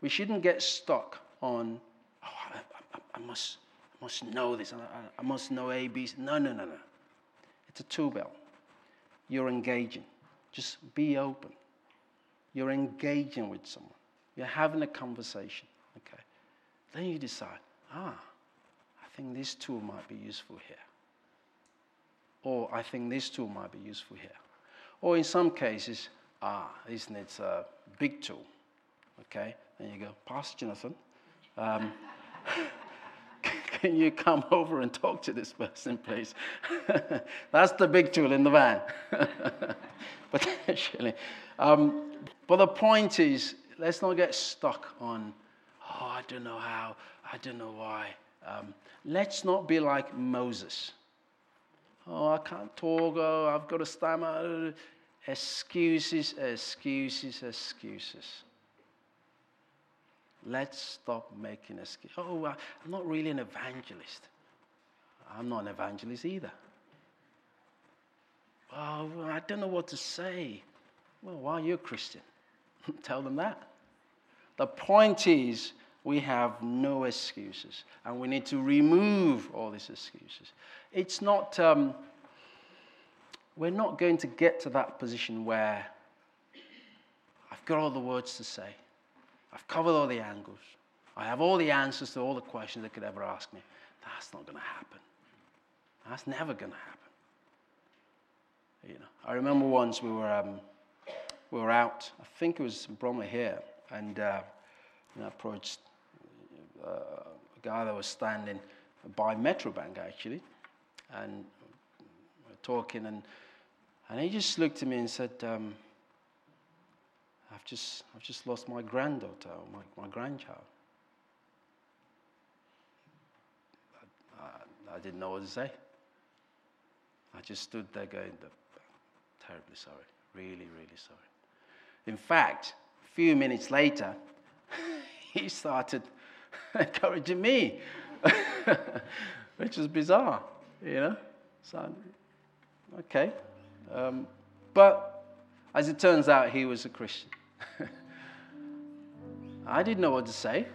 we 0.00 0.08
shouldn't 0.08 0.42
get 0.42 0.62
stuck 0.62 1.18
on, 1.40 1.80
oh, 2.24 2.28
I, 2.54 2.58
I, 2.94 2.98
I 3.14 3.18
must, 3.20 3.58
must 4.02 4.24
know 4.24 4.56
this, 4.56 4.72
I, 4.72 4.76
I 5.18 5.22
must 5.22 5.52
know 5.52 5.70
ABs. 5.70 6.16
No, 6.18 6.36
no, 6.36 6.52
no, 6.52 6.64
no. 6.64 6.78
It's 7.68 7.80
a 7.80 7.84
tool 7.84 8.10
belt. 8.10 8.32
You're 9.28 9.48
engaging. 9.48 10.04
Just 10.50 10.76
be 10.94 11.16
open. 11.16 11.52
You're 12.52 12.72
engaging 12.72 13.48
with 13.48 13.64
someone. 13.64 13.92
You're 14.36 14.46
having 14.46 14.82
a 14.82 14.86
conversation. 14.86 15.68
Okay. 15.96 16.22
Then 16.92 17.04
you 17.04 17.18
decide, 17.18 17.60
ah, 17.94 18.14
I 18.14 19.16
think 19.16 19.34
this 19.34 19.54
tool 19.54 19.80
might 19.80 20.06
be 20.08 20.16
useful 20.16 20.58
here. 20.66 20.76
Or 22.42 22.68
I 22.74 22.82
think 22.82 23.08
this 23.08 23.30
tool 23.30 23.48
might 23.48 23.70
be 23.70 23.78
useful 23.78 24.16
here. 24.16 24.30
Or 25.00 25.16
in 25.16 25.24
some 25.24 25.50
cases, 25.50 26.08
ah, 26.42 26.70
this 26.88 27.08
needs 27.08 27.38
a 27.38 27.64
big 27.98 28.20
tool. 28.20 28.42
Okay. 29.20 29.54
Then 29.78 29.92
you 29.92 30.00
go, 30.00 30.12
Pastor 30.26 30.58
Jonathan, 30.58 30.94
um, 31.56 31.92
can 33.82 33.96
you 33.96 34.12
come 34.12 34.44
over 34.52 34.80
and 34.80 34.92
talk 34.92 35.22
to 35.22 35.32
this 35.32 35.52
person, 35.52 35.98
please? 35.98 36.34
That's 37.50 37.72
the 37.72 37.88
big 37.88 38.12
tool 38.12 38.32
in 38.32 38.44
the 38.44 38.50
van, 38.50 38.80
potentially. 40.30 41.14
Um, 41.58 42.12
but 42.46 42.56
the 42.56 42.68
point 42.68 43.18
is, 43.18 43.56
let's 43.78 44.00
not 44.00 44.16
get 44.16 44.34
stuck 44.34 44.94
on, 45.00 45.34
oh, 45.90 46.06
I 46.06 46.22
don't 46.28 46.44
know 46.44 46.58
how, 46.58 46.94
I 47.30 47.36
don't 47.38 47.58
know 47.58 47.72
why. 47.72 48.06
Um, 48.46 48.72
let's 49.04 49.44
not 49.44 49.66
be 49.66 49.80
like 49.80 50.16
Moses. 50.16 50.92
Oh, 52.06 52.28
I 52.28 52.38
can't 52.38 52.74
talk, 52.76 53.16
oh, 53.18 53.52
I've 53.52 53.68
got 53.68 53.80
a 53.80 53.86
stammer. 53.86 54.72
Excuses, 55.26 56.34
excuses, 56.38 57.42
excuses. 57.42 58.42
Let's 60.46 60.80
stop 60.80 61.32
making 61.40 61.78
excuses. 61.78 62.16
Oh, 62.18 62.44
I'm 62.46 62.90
not 62.90 63.06
really 63.06 63.30
an 63.30 63.38
evangelist. 63.38 64.28
I'm 65.36 65.48
not 65.48 65.62
an 65.62 65.68
evangelist 65.68 66.24
either. 66.24 66.50
Oh, 68.74 69.08
I 69.24 69.40
don't 69.46 69.60
know 69.60 69.66
what 69.66 69.88
to 69.88 69.96
say. 69.96 70.62
Well, 71.22 71.36
why 71.36 71.52
are 71.54 71.60
you 71.60 71.74
a 71.74 71.78
Christian? 71.78 72.22
Tell 73.02 73.22
them 73.22 73.36
that. 73.36 73.62
The 74.56 74.66
point 74.66 75.26
is, 75.26 75.72
we 76.04 76.18
have 76.20 76.60
no 76.62 77.04
excuses, 77.04 77.84
and 78.04 78.18
we 78.18 78.26
need 78.26 78.44
to 78.46 78.60
remove 78.60 79.48
all 79.54 79.70
these 79.70 79.88
excuses. 79.88 80.52
It's 80.92 81.22
not, 81.22 81.58
um, 81.60 81.94
we're 83.56 83.70
not 83.70 83.98
going 83.98 84.18
to 84.18 84.26
get 84.26 84.60
to 84.60 84.70
that 84.70 84.98
position 84.98 85.44
where 85.44 85.86
I've 87.50 87.64
got 87.64 87.78
all 87.78 87.90
the 87.90 88.00
words 88.00 88.36
to 88.38 88.44
say. 88.44 88.74
I've 89.52 89.66
covered 89.68 89.90
all 89.90 90.06
the 90.06 90.20
angles. 90.20 90.58
I 91.16 91.24
have 91.24 91.40
all 91.40 91.56
the 91.56 91.70
answers 91.70 92.12
to 92.14 92.20
all 92.20 92.34
the 92.34 92.40
questions 92.40 92.82
they 92.82 92.88
could 92.88 93.04
ever 93.04 93.22
ask 93.22 93.52
me. 93.52 93.60
That's 94.02 94.32
not 94.32 94.46
going 94.46 94.58
to 94.58 94.64
happen. 94.64 94.98
That's 96.08 96.26
never 96.26 96.54
going 96.54 96.72
to 96.72 96.78
happen. 96.78 96.98
You 98.88 98.94
know, 98.94 99.06
I 99.24 99.34
remember 99.34 99.66
once 99.66 100.02
we 100.02 100.10
were, 100.10 100.32
um, 100.32 100.60
we 101.50 101.60
were 101.60 101.70
out, 101.70 102.10
I 102.20 102.24
think 102.38 102.58
it 102.58 102.62
was 102.62 102.86
Bromley 102.98 103.28
here, 103.28 103.58
and 103.90 104.18
uh, 104.18 104.40
know, 105.20 105.26
approached 105.26 105.78
uh, 106.84 106.88
a 106.90 107.60
guy 107.62 107.84
that 107.84 107.94
was 107.94 108.06
standing 108.06 108.58
by 109.16 109.34
Metrobank 109.34 109.98
actually, 109.98 110.40
and 111.14 111.44
we 112.46 112.52
are 112.52 112.62
talking, 112.62 113.06
and, 113.06 113.22
and 114.08 114.20
he 114.20 114.28
just 114.28 114.58
looked 114.58 114.82
at 114.82 114.88
me 114.88 114.98
and 114.98 115.10
said, 115.10 115.30
um, 115.42 115.74
I've 117.52 117.64
just, 117.64 118.04
I've 118.14 118.22
just 118.22 118.46
lost 118.46 118.68
my 118.68 118.82
granddaughter, 118.82 119.50
my, 119.72 120.02
my 120.02 120.08
grandchild. 120.08 120.58
I, 124.40 124.44
I, 124.44 124.96
I 124.96 124.98
didn't 124.98 125.20
know 125.20 125.30
what 125.30 125.42
to 125.42 125.48
say. 125.48 125.70
I 127.36 127.40
just 127.40 127.62
stood 127.62 127.86
there 127.92 128.06
going, 128.06 128.32
terribly 129.46 129.74
sorry, 129.74 129.96
really, 130.34 130.68
really 130.76 130.96
sorry. 130.96 131.18
In 132.06 132.16
fact, 132.16 132.74
a 133.04 133.08
few 133.14 133.36
minutes 133.36 133.70
later, 133.70 134.14
he 135.32 135.48
started 135.48 136.02
encouraging 136.78 137.40
me, 137.40 137.80
which 139.56 139.76
was 139.76 139.88
bizarre, 139.88 140.42
you 140.84 140.94
know. 140.94 141.16
So, 141.62 141.94
okay. 143.00 143.32
Um, 143.94 144.26
but 144.74 145.24
as 145.74 145.88
it 145.88 145.98
turns 145.98 146.28
out, 146.28 146.50
he 146.50 146.64
was 146.64 146.84
a 146.84 146.88
Christian. 146.88 147.30
I 149.66 149.82
didn't 149.82 150.00
know 150.00 150.10
what 150.10 150.26
to 150.26 150.32
say. 150.32 150.66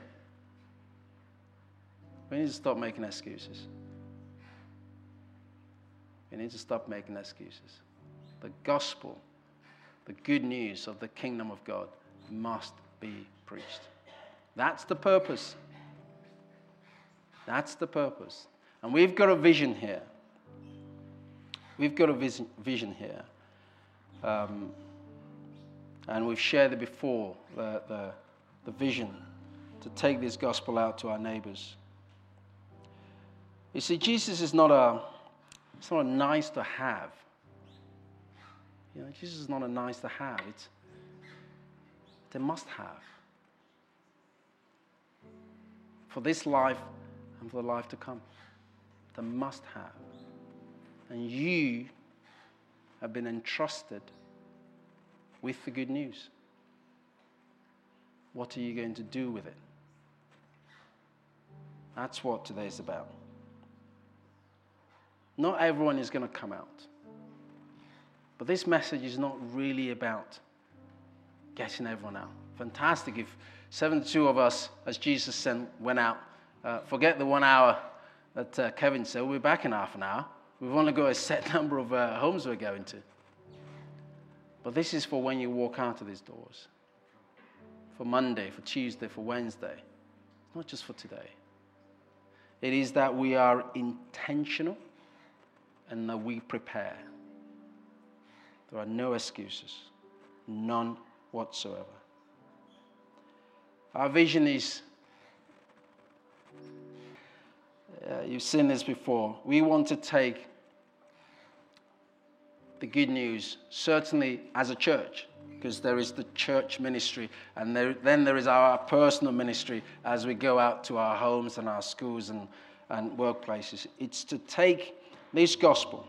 We 2.29 2.37
need 2.37 2.47
to 2.47 2.53
stop 2.53 2.77
making 2.77 3.03
excuses. 3.03 3.67
We 6.31 6.37
need 6.37 6.51
to 6.51 6.57
stop 6.57 6.87
making 6.87 7.15
excuses. 7.15 7.81
The 8.41 8.51
gospel, 8.63 9.17
the 10.05 10.13
good 10.13 10.43
news 10.43 10.87
of 10.87 10.99
the 10.99 11.07
kingdom 11.09 11.51
of 11.51 11.63
God, 11.63 11.87
must 12.29 12.73
be 12.99 13.25
preached. 13.45 13.87
That's 14.55 14.83
the 14.83 14.95
purpose. 14.95 15.55
That's 17.45 17.75
the 17.75 17.87
purpose. 17.87 18.47
And 18.83 18.93
we've 18.93 19.15
got 19.15 19.29
a 19.29 19.35
vision 19.35 19.73
here. 19.73 20.01
We've 21.77 21.95
got 21.95 22.09
a 22.09 22.13
vision, 22.13 22.95
here. 22.97 23.23
Um, 24.23 24.71
and 26.07 26.25
we've 26.25 26.39
shared 26.39 26.73
it 26.73 26.79
before 26.79 27.35
the, 27.55 27.81
the, 27.87 28.11
the 28.65 28.71
vision 28.71 29.13
to 29.81 29.89
take 29.89 30.21
this 30.21 30.37
gospel 30.37 30.77
out 30.77 30.97
to 30.99 31.09
our 31.09 31.19
neighbors. 31.19 31.75
You 33.73 33.81
see, 33.81 33.97
Jesus 33.97 34.41
is 34.41 34.53
not 34.53 34.71
a, 34.71 35.01
it's 35.77 35.91
not 35.91 36.05
a 36.05 36.07
nice 36.07 36.49
to 36.51 36.63
have. 36.63 37.11
You 38.95 39.03
know, 39.03 39.09
Jesus 39.19 39.37
is 39.37 39.49
not 39.49 39.61
a 39.61 39.67
nice 39.67 39.99
to 39.99 40.07
have, 40.07 40.39
it's, 40.49 40.69
it's 42.25 42.35
a 42.35 42.39
must 42.39 42.67
have. 42.67 43.03
For 46.07 46.21
this 46.21 46.45
life 46.47 46.79
and 47.41 47.51
for 47.51 47.61
the 47.61 47.67
life 47.67 47.87
to 47.89 47.95
come. 47.95 48.21
The 49.15 49.21
must 49.21 49.63
have. 49.73 49.91
And 51.09 51.29
you 51.29 51.85
have 53.01 53.13
been 53.13 53.27
entrusted 53.27 54.01
with 55.41 55.63
the 55.65 55.71
good 55.71 55.89
news. 55.89 56.29
What 58.33 58.55
are 58.57 58.61
you 58.61 58.75
going 58.75 58.93
to 58.95 59.03
do 59.03 59.31
with 59.31 59.47
it? 59.47 59.55
That's 61.95 62.23
what 62.23 62.45
today 62.45 62.67
is 62.67 62.79
about. 62.79 63.07
Not 65.37 65.59
everyone 65.59 65.97
is 65.99 66.09
going 66.09 66.27
to 66.27 66.33
come 66.33 66.51
out. 66.51 66.85
But 68.37 68.47
this 68.47 68.67
message 68.67 69.03
is 69.03 69.17
not 69.17 69.35
really 69.53 69.91
about 69.91 70.37
getting 71.55 71.87
everyone 71.87 72.17
out. 72.17 72.29
Fantastic 72.57 73.17
if 73.17 73.35
72 73.69 74.27
of 74.27 74.37
us, 74.37 74.69
as 74.85 74.97
Jesus 74.97 75.35
sent, 75.35 75.69
went 75.79 75.99
out. 75.99 76.17
Uh, 76.63 76.79
forget 76.81 77.17
the 77.17 77.25
one 77.25 77.43
hour 77.43 77.79
that 78.35 78.59
uh, 78.59 78.71
Kevin 78.71 79.03
said. 79.03 79.21
We'll 79.23 79.33
be 79.33 79.39
back 79.39 79.65
in 79.65 79.71
half 79.71 79.95
an 79.95 80.03
hour. 80.03 80.25
We've 80.59 80.75
only 80.75 80.91
got 80.91 81.07
a 81.07 81.15
set 81.15 81.51
number 81.53 81.77
of 81.77 81.93
uh, 81.93 82.19
homes 82.19 82.45
we're 82.45 82.55
going 82.55 82.83
to. 82.85 82.97
But 84.67 84.75
this 84.75 84.93
is 84.93 85.05
for 85.05 85.21
when 85.21 85.39
you 85.39 85.49
walk 85.49 85.79
out 85.79 86.01
of 86.01 86.07
these 86.07 86.19
doors. 86.19 86.67
For 87.97 88.03
Monday, 88.03 88.49
for 88.49 88.59
Tuesday, 88.63 89.07
for 89.07 89.21
Wednesday. 89.21 89.75
Not 90.53 90.67
just 90.67 90.83
for 90.83 90.91
today. 90.91 91.29
It 92.61 92.73
is 92.73 92.91
that 92.91 93.15
we 93.15 93.33
are 93.33 93.63
intentional 93.75 94.77
and 95.89 96.09
that 96.09 96.17
we 96.17 96.41
prepare. 96.41 96.97
There 98.69 98.81
are 98.81 98.85
no 98.85 99.13
excuses, 99.13 99.73
none 100.47 100.97
whatsoever. 101.31 101.85
Our 103.95 104.09
vision 104.09 104.47
is 104.47 104.81
uh, 108.05 108.23
you've 108.27 108.43
seen 108.43 108.67
this 108.67 108.83
before. 108.83 109.39
We 109.45 109.61
want 109.61 109.87
to 109.87 109.95
take 109.95 110.45
the 112.79 112.87
good 112.87 113.09
news, 113.09 113.57
certainly 113.69 114.41
as 114.55 114.69
a 114.69 114.75
church, 114.75 115.27
because 115.55 115.79
there 115.79 115.97
is 115.97 116.11
the 116.11 116.25
church 116.35 116.79
ministry, 116.79 117.29
and 117.55 117.75
there, 117.75 117.93
then 118.03 118.23
there 118.23 118.37
is 118.37 118.47
our 118.47 118.77
personal 118.77 119.33
ministry 119.33 119.83
as 120.05 120.25
we 120.25 120.33
go 120.33 120.59
out 120.59 120.83
to 120.85 120.97
our 120.97 121.15
homes 121.15 121.57
and 121.57 121.67
our 121.67 121.81
schools 121.81 122.29
and, 122.29 122.47
and 122.89 123.17
workplaces. 123.17 123.87
It's 123.99 124.23
to 124.25 124.37
take 124.39 124.95
this 125.33 125.55
gospel 125.55 126.07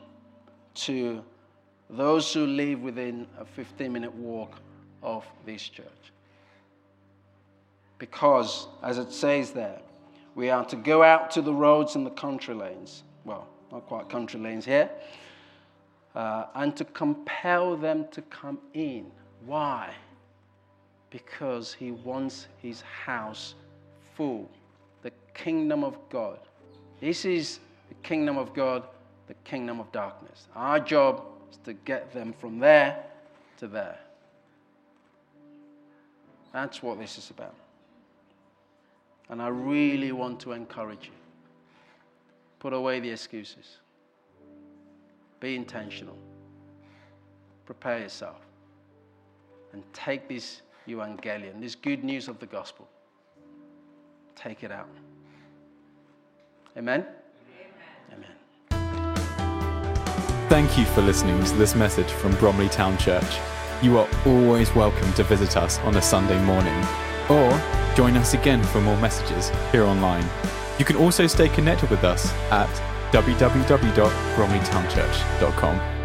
to 0.74 1.24
those 1.90 2.32
who 2.32 2.46
live 2.46 2.82
within 2.82 3.26
a 3.38 3.44
15 3.44 3.92
minute 3.92 4.14
walk 4.14 4.60
of 5.02 5.24
this 5.46 5.62
church. 5.62 5.86
Because, 7.98 8.68
as 8.82 8.98
it 8.98 9.12
says 9.12 9.52
there, 9.52 9.80
we 10.34 10.50
are 10.50 10.64
to 10.66 10.76
go 10.76 11.02
out 11.02 11.30
to 11.32 11.42
the 11.42 11.52
roads 11.52 11.96
and 11.96 12.06
the 12.06 12.10
country 12.10 12.54
lanes. 12.54 13.02
Well, 13.24 13.48
not 13.72 13.86
quite 13.86 14.08
country 14.08 14.38
lanes 14.38 14.64
here 14.64 14.88
uh, 16.18 16.46
and 16.56 16.76
to 16.76 16.84
compel 16.84 17.76
them 17.76 18.04
to 18.10 18.20
come 18.22 18.58
in. 18.74 19.06
Why? 19.46 19.94
Because 21.10 21.72
he 21.72 21.92
wants 21.92 22.48
his 22.60 22.82
house 22.82 23.54
full. 24.16 24.50
The 25.02 25.12
kingdom 25.32 25.84
of 25.84 25.96
God. 26.10 26.40
This 27.00 27.24
is 27.24 27.60
the 27.88 27.94
kingdom 28.02 28.36
of 28.36 28.52
God, 28.52 28.82
the 29.28 29.34
kingdom 29.44 29.78
of 29.78 29.92
darkness. 29.92 30.48
Our 30.56 30.80
job 30.80 31.22
is 31.52 31.58
to 31.58 31.72
get 31.72 32.12
them 32.12 32.34
from 32.36 32.58
there 32.58 33.04
to 33.58 33.68
there. 33.68 34.00
That's 36.52 36.82
what 36.82 36.98
this 36.98 37.16
is 37.16 37.30
about. 37.30 37.54
And 39.28 39.40
I 39.40 39.48
really 39.48 40.10
want 40.10 40.40
to 40.40 40.50
encourage 40.50 41.04
you. 41.06 41.12
Put 42.58 42.72
away 42.72 42.98
the 42.98 43.10
excuses. 43.10 43.76
Be 45.40 45.54
intentional. 45.54 46.16
Prepare 47.64 48.00
yourself. 48.00 48.40
And 49.72 49.82
take 49.92 50.28
this 50.28 50.62
evangelion, 50.88 51.60
this 51.60 51.74
good 51.74 52.02
news 52.02 52.28
of 52.28 52.38
the 52.38 52.46
gospel. 52.46 52.88
Take 54.34 54.64
it 54.64 54.72
out. 54.72 54.88
Amen? 56.76 57.06
Amen. 58.12 58.30
Thank 60.48 60.78
you 60.78 60.86
for 60.86 61.02
listening 61.02 61.44
to 61.44 61.54
this 61.56 61.74
message 61.74 62.10
from 62.10 62.34
Bromley 62.36 62.68
Town 62.68 62.96
Church. 62.98 63.38
You 63.82 63.98
are 63.98 64.08
always 64.26 64.74
welcome 64.74 65.12
to 65.12 65.22
visit 65.24 65.56
us 65.56 65.78
on 65.80 65.96
a 65.96 66.02
Sunday 66.02 66.42
morning 66.44 66.84
or 67.28 67.50
join 67.94 68.16
us 68.16 68.34
again 68.34 68.62
for 68.64 68.80
more 68.80 68.96
messages 68.96 69.50
here 69.70 69.84
online. 69.84 70.24
You 70.78 70.84
can 70.84 70.96
also 70.96 71.26
stay 71.26 71.48
connected 71.48 71.90
with 71.90 72.02
us 72.02 72.32
at 72.50 72.68
www.bromleytownchurch.com. 73.12 75.97